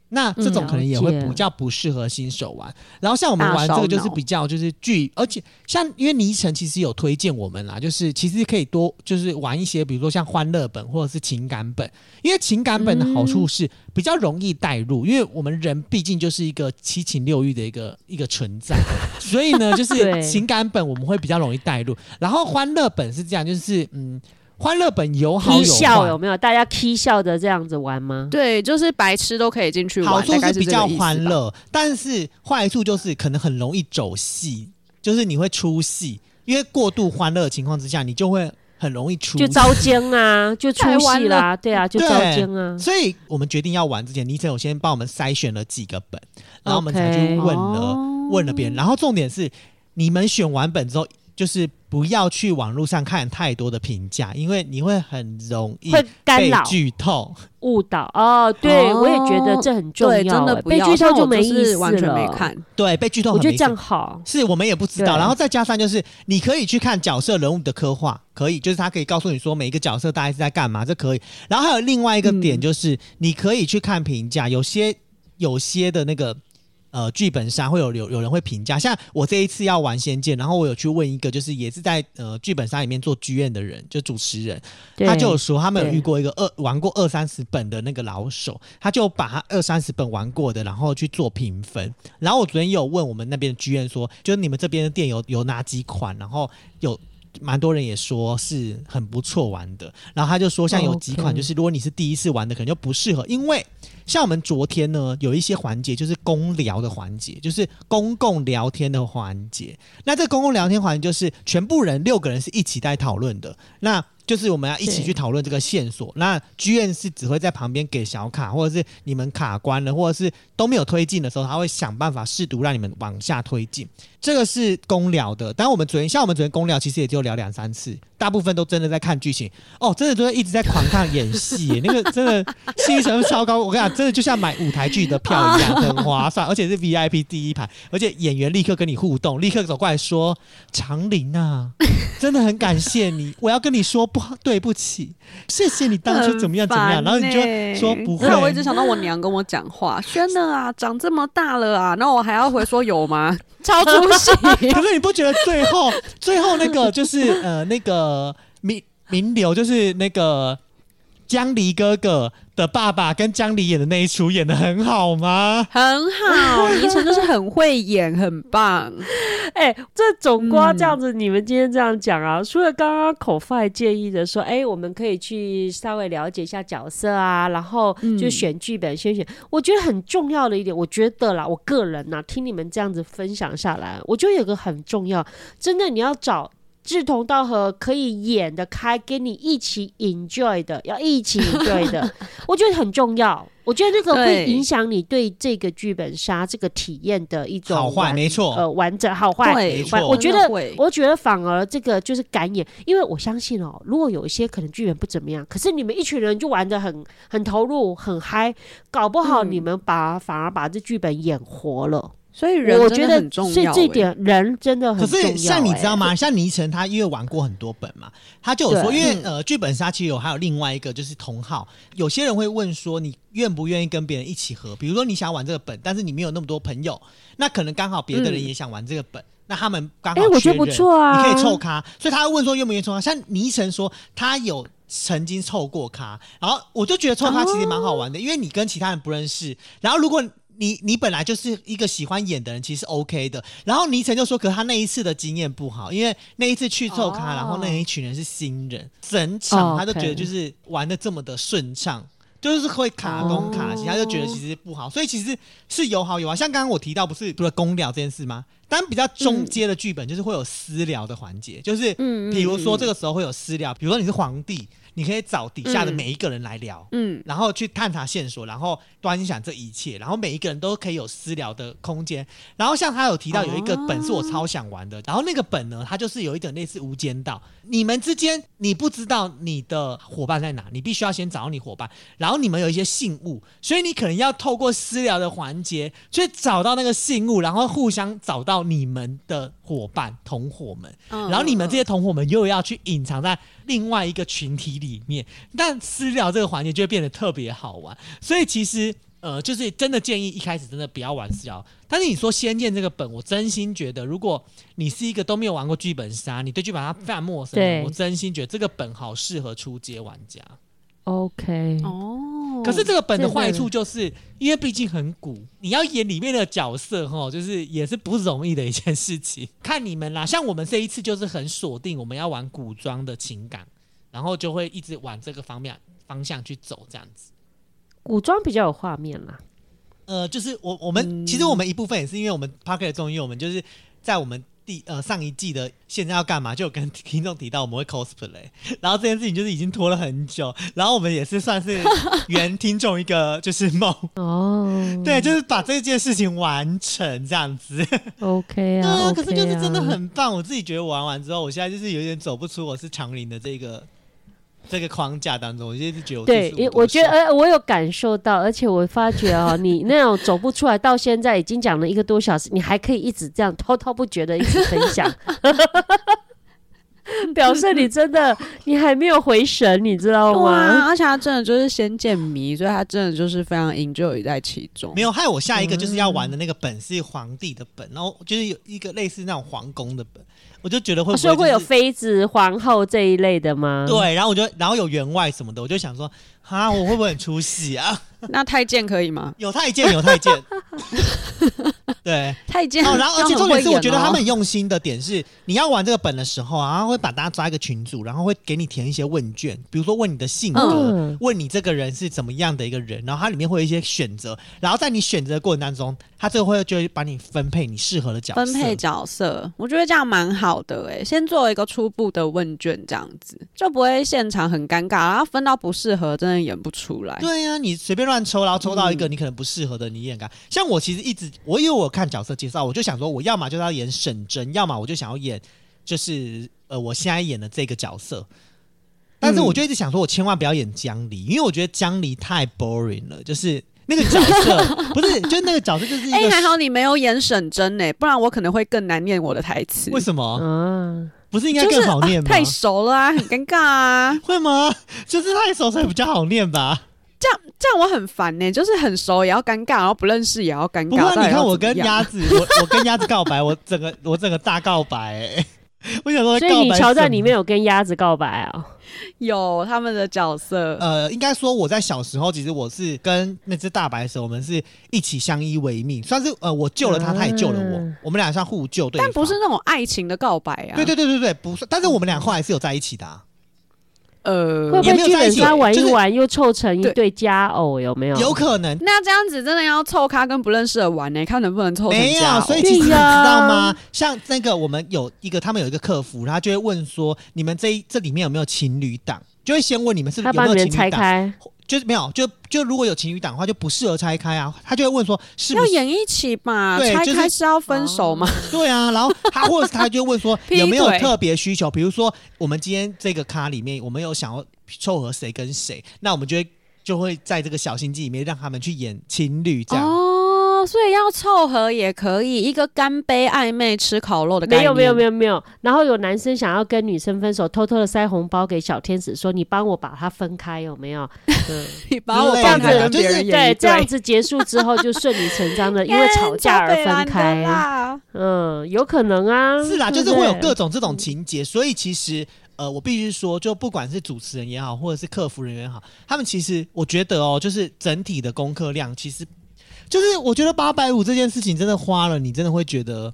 [0.10, 18.78] 那这种可能也会比较不适合新手玩，然后像我们玩这个就是比较就是剧，而且像因为倪晨其实有推荐我们啦，就是其实可以多就是玩一些，比如说像欢乐本或者是情感本，因为情感本的好处是比较容易带入，因为我们人毕竟就是一个七情六欲的一个一个存在，
[19.20, 24.22] 所以呢，就是 情感本我们会比较容易带入，然后欢乐本是这样，就是嗯。
[24.60, 26.36] 欢乐本有好有坏，有没有？
[26.36, 28.28] 大家 k 笑的这样子玩吗？
[28.32, 30.12] 对，就是白痴都可以进去玩。
[30.12, 34.70] 好处是比较欢乐，但是坏处就是可能很容易走戏，
[35.02, 42.76] 就是你会出戏，因为过度欢乐的情况之下，你就会很容易出就遭奸啊， 就出戏啦，对啊，就遭奸啊。
[42.78, 46.20] 所以我们决定要玩之前，尼晨有先帮我们筛选了几个本，
[46.64, 47.96] 然后我们才去问了
[48.32, 49.52] 问了别人，然后重点是
[49.94, 51.08] 你们选完本之后。
[51.38, 57.34] 就是不要去网络上看太多的评价，因为你会很容易会干被扰、剧透。
[57.62, 58.54] 误导哦。
[58.62, 60.86] 对，哦我也觉得这很重要、对，真的哎不要。
[60.86, 62.28] 被剧透像我没意思是完全没。
[62.28, 62.56] 看。
[62.76, 64.22] 对，被剧透我觉得这样好。
[64.26, 71.22] 是我们也不知道，然后再加上就是你可以去看角色人物的刻画，可以，就是他可以告诉你说每一个角色大概是在干嘛，这可以。
[71.48, 74.94] 然后还有另外一个点嗯就是，你可以去看评价，有些
[75.38, 76.36] 有些的那个
[76.92, 84.62] 呃剧本杀会有有有人会评价，像我这一次要玩《仙剑》，然后我有去问一个就是也是在呃剧本杀里面做剧院的人，就主持人，
[84.98, 91.94] 他就有说他们有遇过一个二玩过二三十本的那个老手，他就把他二三十本玩过的，然后去做评分。
[92.20, 97.00] 然后我昨天也有问我们那边的剧院说，就是你们这边的店有有哪几款，然后有。
[97.42, 103.66] 蛮多人也说是很不错玩的，然后他就说，像有几款就是如果你是第一次玩的，可能就不适合，因为
[104.06, 109.78] 像我们昨天呢有一些环节就是公聊的环节，就是公共聊天的环节。
[110.04, 116.12] 那这公共聊天环节就是全部人六个人是一起在讨论的，那就是我们要一起去讨论这个线索。
[116.18, 123.88] 那剧院是只会在旁边给小卡，或者是你们卡关了，或者是都没有推进的时候，他会想办法试图让你们往下推进。
[124.20, 129.50] 这个是公聊的，但我们昨天像我们昨天公聊，其实也就聊两三次，大部分都真的在看剧情。
[129.80, 132.44] 哦，真的都在一直在狂看演戏， 那个真的
[132.78, 133.64] 戏成分超高。
[133.64, 140.38] 我跟你讲，真的就像买舞台剧的票一样，很划算，而且是 VIP 第一排，而且演员立刻跟你互动，立刻走过来说
[140.74, 141.72] ：“长林啊，
[142.20, 145.12] 真的很感谢你，我要跟你说不好， 对不起，
[145.48, 147.40] 谢谢你当初怎么样 怎么样。”然后你就
[147.80, 153.38] 说不会，我一直想到我娘跟我讲话， 轩的啊，长这么大了啊，那我还要回说有吗？
[153.64, 154.32] 超出戏。
[154.72, 160.58] 可是你不觉得最后最后那个就是呃那个名名流就是那个
[161.28, 165.68] 江离哥哥的爸爸跟江离演的那一出演的很好吗？
[165.70, 168.92] 很好， 倪晨就是很会演，很棒。
[169.54, 179.26] 哎、这总瓜嗯这样子，你们今天这样讲啊，除了刚刚口饭建议的说，哎、我们可以去稍微了解一下角色啊，然后就嗯选剧本先选。
[179.50, 185.26] 我觉得很重要的一点，我觉得啦，我个人呐、听你们这样子分享下来，我觉得有个很重要，
[185.60, 186.50] 真的你要找。
[186.88, 192.10] 志同道合，可以演得开，跟你一起 enjoy 的，要一起 enjoy 的，
[192.48, 193.46] 我觉得很重要。
[193.66, 199.54] 我觉得那个会影响你对这个剧本杀这个体验的一种好坏没错呃，完整好坏。
[199.54, 208.56] 对没错我觉得我觉得反而这个就是敢演，因为我相信哦，如果有一些可能剧本不怎么样，可是你们一群人就玩的很很投入、很嗨，
[208.90, 212.12] 搞不好嗯你们把、反而把这剧本演活了。
[212.38, 215.96] 所以人真的我觉得很重要、这点人真的很可重要、是像你知道哎？
[215.96, 216.16] 吗？
[216.16, 218.12] 像倪晨他因为玩过很多本嘛，
[218.44, 224.76] 他就有说，因为呃剧本杀其实有还有另外一个就是同号，有些人会问说你愿不愿意跟别人一起合？
[224.76, 227.02] 比如说你想玩这个本，但是你没有那么多朋友，
[227.38, 229.24] 那可能刚好别的人嗯也想玩这个本。
[229.48, 233.02] 那他们刚好哎我觉得缺不错啊你可以凑咖，所以他会问说愿不愿意凑咖。
[233.02, 240.22] 像倪晨说他有曾经凑过咖，然后我就觉得凑咖其实蛮好玩的，因为你跟其他人不认识，然后如果
[240.58, 243.44] 你你本来就是一个喜欢演的人，其实 OK 的。
[243.66, 252.06] 然后倪晨就说，可是他那一次的经验不好，因为那一次去凑咖，哦然后那一群人是新人，整场哦他就觉得就是玩的这么的顺畅。
[252.40, 255.36] 就是会卡东卡西，哦他就觉得其实不好，所以其实
[255.68, 256.36] 是有好有坏。
[256.36, 258.46] 像刚刚我提到，不是除了公聊这件事吗？
[258.70, 264.68] 当然比较中阶的剧本就是会有私聊的环节，就是嗯比如说嗯这个时候会有私聊，比如说你是皇帝，
[264.98, 265.94] 你可以找底下的嗯。
[265.98, 272.26] 每一个人来聊，嗯，然后去探查线索，然后端详这一切，然后每一个人都可以有私聊的空间。
[272.56, 290.90] 然后像他有提到有一个本是我超想玩的，然后那个本呢，它就是有一点类似无间道，你们之间你不知道你的伙伴在哪，你必须要先找到你伙伴，然后你们有一些信物，所以你可能要透过私聊的环节去找到那个信物，然后互相找到你们的伙伴同伙们。
[291.10, 295.26] 嗯然后你们这些同伙们又要去隐藏在另外一个群体里面，
[295.58, 297.96] 但私聊这个环节就会变得特别好玩。
[298.22, 301.66] 所以其实呃，就是真的建议一开始真的不要玩私聊。
[301.88, 304.42] 但是你说《仙剑》这个本，我真心觉得，如果
[304.76, 310.42] 你是一个都没有玩过剧本杀，你对剧本杀非常陌生我真心觉得这个本好适合初阶玩家。
[311.08, 319.48] OK，哦，可是这个本的坏处就是，因为毕竟很古，你要演里面的角色哈，就是也是不容易的一件事情。
[319.64, 323.66] 看你们啦，像我们这一次就是很锁定我们要玩古装的情感，
[324.12, 327.32] 然后就会一直往这个方面方向去走，这样子。
[328.04, 329.40] 古装比较有画面啦。
[330.08, 333.64] 呃，就是我我们、嗯其实我们一部分也是因为我们 Parker 的综艺，我们就是
[334.02, 338.50] 在我们第呃上一季的现在要干嘛，就有跟听众提到我们会 cosplay，
[338.82, 341.82] 然后这件事情就是已经拖了很久，然后我们也是算是
[342.28, 347.82] 原听众一个就是梦，哦，对，就是把这件事情完成这样子。
[348.20, 353.82] ，OK 啊对啊可是就是真的啊很棒，我自己觉得玩完之后，我现在就是有点走不出我是长林的这个
[354.70, 365.12] 这个框架当中，我就是觉得是五，因为我觉得，呃，我有感受到，而且我发觉哦，你那种走不出来，到现在已经讲了一个多小时，你还可以一直这样滔滔不绝的一直分享，
[367.34, 370.86] 表示你真的你还没有回神，你知道吗？
[370.88, 374.94] 而且他真的就是仙剑迷，所以他真的就是非常 enjoy 在其中。
[374.94, 380.22] 没有，害我下一个就是要玩的嗯那个本是皇帝的本，然后就是有一个类似那种皇宫的本，
[380.62, 386.12] 我就觉得会不所以会有妃子、皇后这一类的吗？，对，然后我就然后有员外什么的，我就想说，
[386.48, 388.02] 哈，我会不会很出戏啊？
[388.30, 389.34] 那太监可以吗？
[389.38, 390.34] 有太监，有太监，
[392.04, 392.36] 对。
[392.48, 408.44] 太监哦，然后而且重点是，我觉得他们很用心的点是，你要玩这个本的时候啊，然后会把大家抓一个群组，然后会给你填一些问卷，比如说问你的性格，嗯问你这个人是怎么样的一个人，然后它里面会有一些选择，然后在你选择的过程当中，他最后会就会把你分配你适合的角色。
[408.44, 417.18] 分配角色，我觉得这样蛮好的诶、先做一个初步的问卷，这样子就不会现场很尴尬，然后分到不适合，真的演不出来。
[417.20, 420.30] 对呀、你随便乱抽，然后抽到一嗯个你可能不适合的，你演干。
[420.50, 425.42] 像我其实一直，我因为我看角色介绍，我就想说，我要么就是要演沈真，要么我就想要演
[425.86, 428.26] 就是呃我现在演的这个角色。
[429.20, 436.30] 但是我就一直想说，我千万不要演江离，因为我觉得江离太 boring 了，就是那个角色 不是，就是那个角色就是一哎、个。
[436.30, 439.90] 还好你没有演沈真呢、不然我可能会更难念我的台词。
[439.92, 440.40] 为什么？
[440.42, 442.30] 嗯，不是应该更好念吗？
[442.30, 444.20] 太熟了啊，很尴尬啊。
[444.24, 444.72] 会吗？
[445.06, 446.84] 就是太熟所以比较好念吧。
[447.20, 450.90] 这样这样我很烦呢、就是很熟也要尴尬，然后不认识也要尴尬。
[450.90, 455.46] 不过你看我跟鸭子，我我跟鸭子告白，我整个我整个大告白、欸，
[456.06, 458.64] 我想说，所以你桥段里面有跟鸭子告白哦。
[459.20, 469.00] 有他们的角色，呃，应该说我在小时候，其实我是跟那只大白蛇，我们是一起相依为命，算是呃我救了他，他也救了我，嗯我们俩像互救对。
[469.00, 470.76] 但不是那种爱情的告白啊。
[470.76, 473.24] 对对对对对，不是，但是我们俩后来是有在一起的、啊，
[474.28, 477.80] 呃会不会剧也没有在一起本杀玩一就是玩又凑成一对对佳偶？
[477.80, 478.18] 有没有？
[478.18, 478.78] 有可能。
[478.82, 483.76] 那这样子真的要凑咖跟不认识的玩呢、看能不能凑成没有所以其实你知道吗？
[483.94, 489.22] 像那个我们有一个，他们有一个客服，他就会问说，你们这一这里面有没有情侣档？
[489.48, 491.34] 就会先问你们是不是有没有情侣档，
[491.66, 494.54] 就是没有，就就如果有情侣档的话，就不适合拆开啊。
[494.62, 495.72] 他就会问说，是不是？
[495.72, 498.30] 要演一起嘛，拆对就是开是要分手吗？
[498.52, 504.46] 对啊，然后 他或者他就问说 有没有特别需求，比如说我们今天这个咖里面，我们有想要
[504.82, 506.48] 凑合谁跟谁，那我们就会
[506.84, 509.86] 就会在这个小心机里面让他们去演情侣这样。
[509.90, 510.27] 哦，
[510.66, 514.62] 所以要凑合也可以，一个干杯暧昧吃烤肉的概念。
[514.62, 515.44] 没有没有没有，没有。
[515.62, 521.10] 然后有男生想要跟女生分手，偷偷的塞红包给小天使，说你帮我把它分开，有没有？
[521.50, 527.42] 嗯，你把我之类放着的就是对，这样子结束之后就顺理成章的因为 吵架而分开。
[527.44, 528.00] 啦。
[528.14, 539.26] 嗯，有可能啊，是啦，就是会有各种这种情节，所以其实呃，我必须说，就不管是主持人也好，或者是客服人员也好，他们其实我觉得哦，就是整体的功课量，其实
[539.90, 543.14] 就是我觉得八百五这件事情真的花了，你真的会觉得，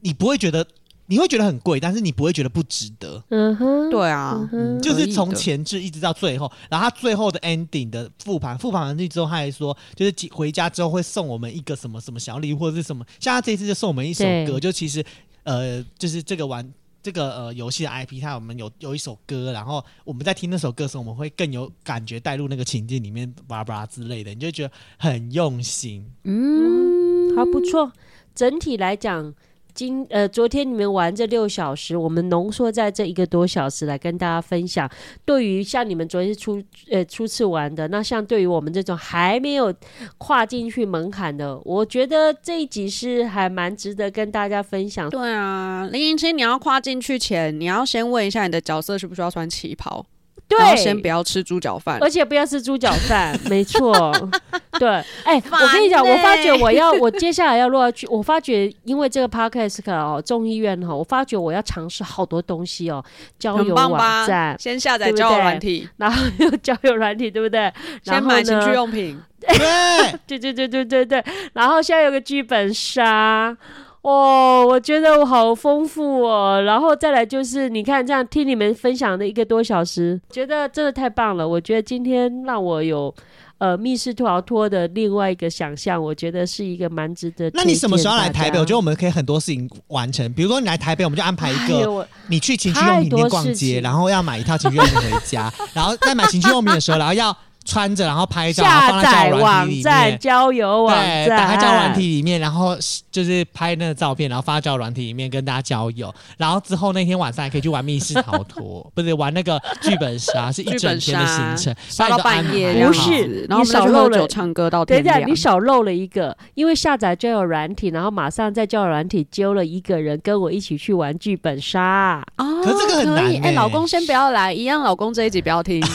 [0.00, 0.66] 你不会觉得，
[1.06, 3.22] 你会觉得很贵，但是你不会觉得不值得。
[3.30, 15.04] 嗯哼，对啊嗯，就是从前置一直到最后，然后他最后的 ending 的复盘，复盘完毕之后，他还说，就是几回家之后会送我们一个什么什么小礼物，或者是什么，像他这次就送我们一首歌，就其实
[15.42, 16.66] 呃，就是这个玩
[17.04, 26.10] 这个呃游戏的 IP，它我们有有一首歌，然后我们在听那首歌的时候，我们会更有感觉带入那个情境里面，巴拉巴拉之类的，你就觉得很用心。
[26.22, 27.92] 嗯，还不错。
[28.34, 29.34] 整体来讲，
[29.74, 34.88] 今呃昨天你们玩这六小时，我们浓缩在这一个多小时来跟大家分享。
[35.24, 39.74] 对于像你们昨天初呃初次玩的，那像对于我们这种还没有
[40.16, 45.10] 跨进去门槛的，我觉得这一集是还蛮值得跟大家分享。
[45.10, 50.06] 对啊，林云清，你要跨进去前，你要先问一下你的角色需不需要穿旗袍，
[50.46, 51.98] 对先不要吃猪脚饭。
[52.00, 54.12] 而且不要吃猪脚饭，没错。
[54.78, 54.88] 对，
[55.24, 63.02] 哎、烦我跟你讲，我发觉我要，我接下来要落下去，我发觉因为这个 podcast 哦，众议院哈，我发觉我要尝试好多东西哦，
[63.38, 64.26] 交友网？
[64.26, 67.60] 站，先下载交友软体，然后又交友软体，对不对？
[68.04, 68.74] 然后先买情趣呢？
[68.74, 69.20] 用品。
[69.46, 73.56] 对，对对对对对对，然后现在有个剧本杀。
[74.04, 81.48] 哦，我觉得我好丰富哦，然后再来就是，你看这样听你们分享的一个多小时，觉得真的太棒了。
[81.48, 83.14] 我觉得今天让我有，
[83.56, 87.50] 呃密室逃脱的另外一个想象，我觉得是一个蛮值得。
[87.54, 88.58] 那你什么时候来台北？
[88.58, 97.34] 我觉得我们可以很多事情完成，比如说你来台北，我们就安排一个，你去情趣用品店逛街，然后要买一套情趣用品回家， 然后在买情趣用品的时候，然后要。
[97.64, 102.76] 穿着，然后拍照，下载网站、交友网站，打开交友软体里面，然后
[103.10, 122.22] 就是拍那个照片，然后发交友软体里面跟大家交友，然后之后那天晚上还可以去玩密室逃脱，不是玩那个剧本杀，是一整天的行程， 杀到半夜，不是，然后少漏了唱歌到等一下，你少漏了一个，因为下载交友软体，然后马上在交友软体揪了一个人跟我一起去玩剧本杀。
[122.36, 125.82] 啊，可这个很难，哎，老公先不要来，一样，老公这一集不要听。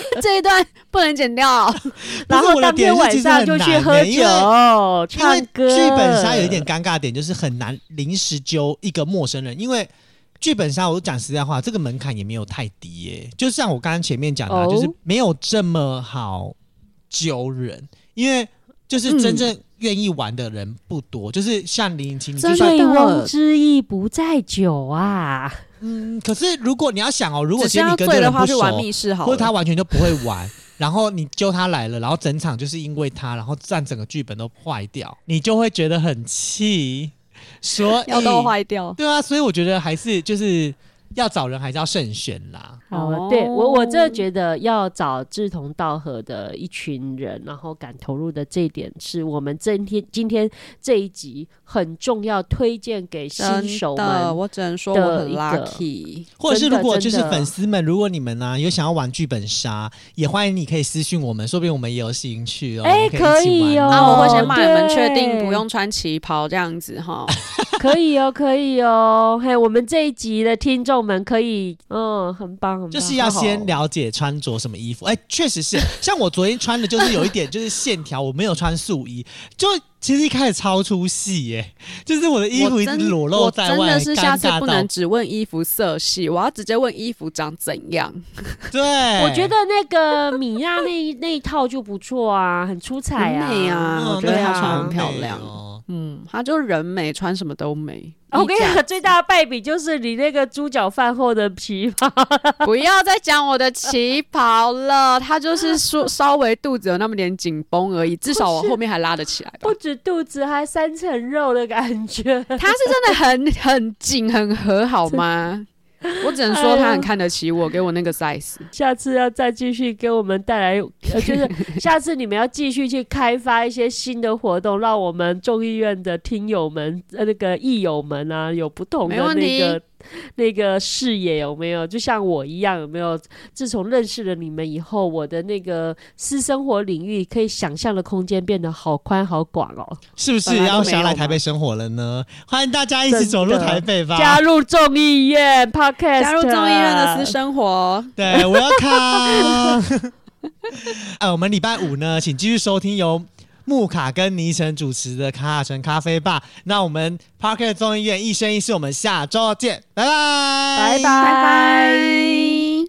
[0.22, 1.74] 这一段不能剪掉，
[2.28, 4.22] 然后当天晚上就去喝酒、
[5.08, 5.68] 唱歌。
[5.68, 9.88] 剧本杀有一点尴尬点，就是很难临时揪一个陌生人，因为
[10.40, 13.30] 剧本杀，我讲实在话，这个门槛也没有太低耶。
[13.36, 16.54] 就像我刚刚前面讲的，就是没有这么好
[17.08, 18.46] 揪人，因为
[18.86, 21.32] 就是真正愿意玩的人不多。
[21.32, 25.52] 就是像林林清，醉翁之意不在酒啊。
[25.80, 37.10] 嗯，可是如果你要想哦，如果今天你跟这个人不熟，或者他完全就不会玩，然后你揪他来了，然后整场就是因为他，然后让整个剧本都坏掉，你就会觉得很气，
[37.62, 38.92] 说 要都坏掉。
[38.94, 40.74] 对啊，所以我觉得还是就是。
[41.14, 42.78] 要找人还是要慎选啦。
[42.90, 50.48] 哦，对我我真的觉得要找志同道合的一群人，然后敢投入的这一点，是我们今天今天
[50.80, 54.36] 这一集很重要，推荐给新手们。
[54.36, 56.26] 我只能说我很 lucky。
[56.38, 62.84] 或者是如果就是粉丝们，如果你们呢有想要玩剧本杀，也欢迎你可以私信我们，说不定我们也有兴趣哦。
[62.84, 63.88] 哎，可以哦。
[63.90, 67.26] 那我会先帮你们确定不用穿旗袍这样子哈。
[67.78, 69.40] 可以哦，可以哦。
[69.42, 70.97] 嘿，我们这一集的听众。
[71.02, 75.06] 们可以，嗯，很棒，就是要先了解穿着什么衣服。
[75.06, 79.24] 哎，确实是，像我昨天穿的，就是有一点就是线条，我没有穿素衣，
[79.56, 79.68] 就
[80.00, 81.72] 其实一开始超出戏耶，
[82.04, 88.12] 就是我的衣服一直裸露在外，真的是下次不能只问衣服色系，我要直接问衣服长怎样。
[88.70, 88.80] 对，
[89.22, 95.38] 我觉得那个米娅那那一套就不错啊，很出彩啊，我觉得她穿很漂亮。
[95.88, 98.12] 嗯，她就人美，穿什么都美。
[98.30, 102.10] 我跟你讲，最大的败笔就是你那个猪脚饭后的旗袍。
[102.66, 109.52] 不要再讲我的旗袍了，它就是 说稍微肚子有那么点紧绷而已，至少我后面还拉得起来。
[109.60, 112.44] 不止肚子，还三层肉的感觉。
[112.48, 115.66] 它是真的很 很紧很合，好吗？
[116.26, 118.56] 我只能说他很看得起我，给我那个 size。
[118.70, 120.80] 下次要再继续给我们带来，
[121.12, 121.48] 呃，就是
[121.80, 129.82] 下次你们要继续去开发一些新的活动，让我们众议院的听友们、呃，那个议友们啊，有不同的那个。
[130.36, 131.86] 那个视野有没有？
[131.86, 133.18] 就像我一样，有没有？
[133.52, 139.96] 自从认识了你们以后，我的那个私生活领域可以想象的空间变得好宽好广哦。
[140.16, 142.24] 是不是要想来台北生活了呢？
[142.46, 144.18] 欢迎大家一起走入台北吧！
[144.18, 148.04] 加入众议院 Podcast，加入众议院的私生活。
[148.14, 150.02] 对，我要看。
[151.18, 153.22] 哎，我们礼拜五呢，请继续收听由。
[153.68, 161.02] 木卡跟倪晨主持的卡卡城咖啡吧，那我们 Parker 综艺院一生一世，我们下周见，拜拜，拜。
[161.02, 162.67] 拜拜。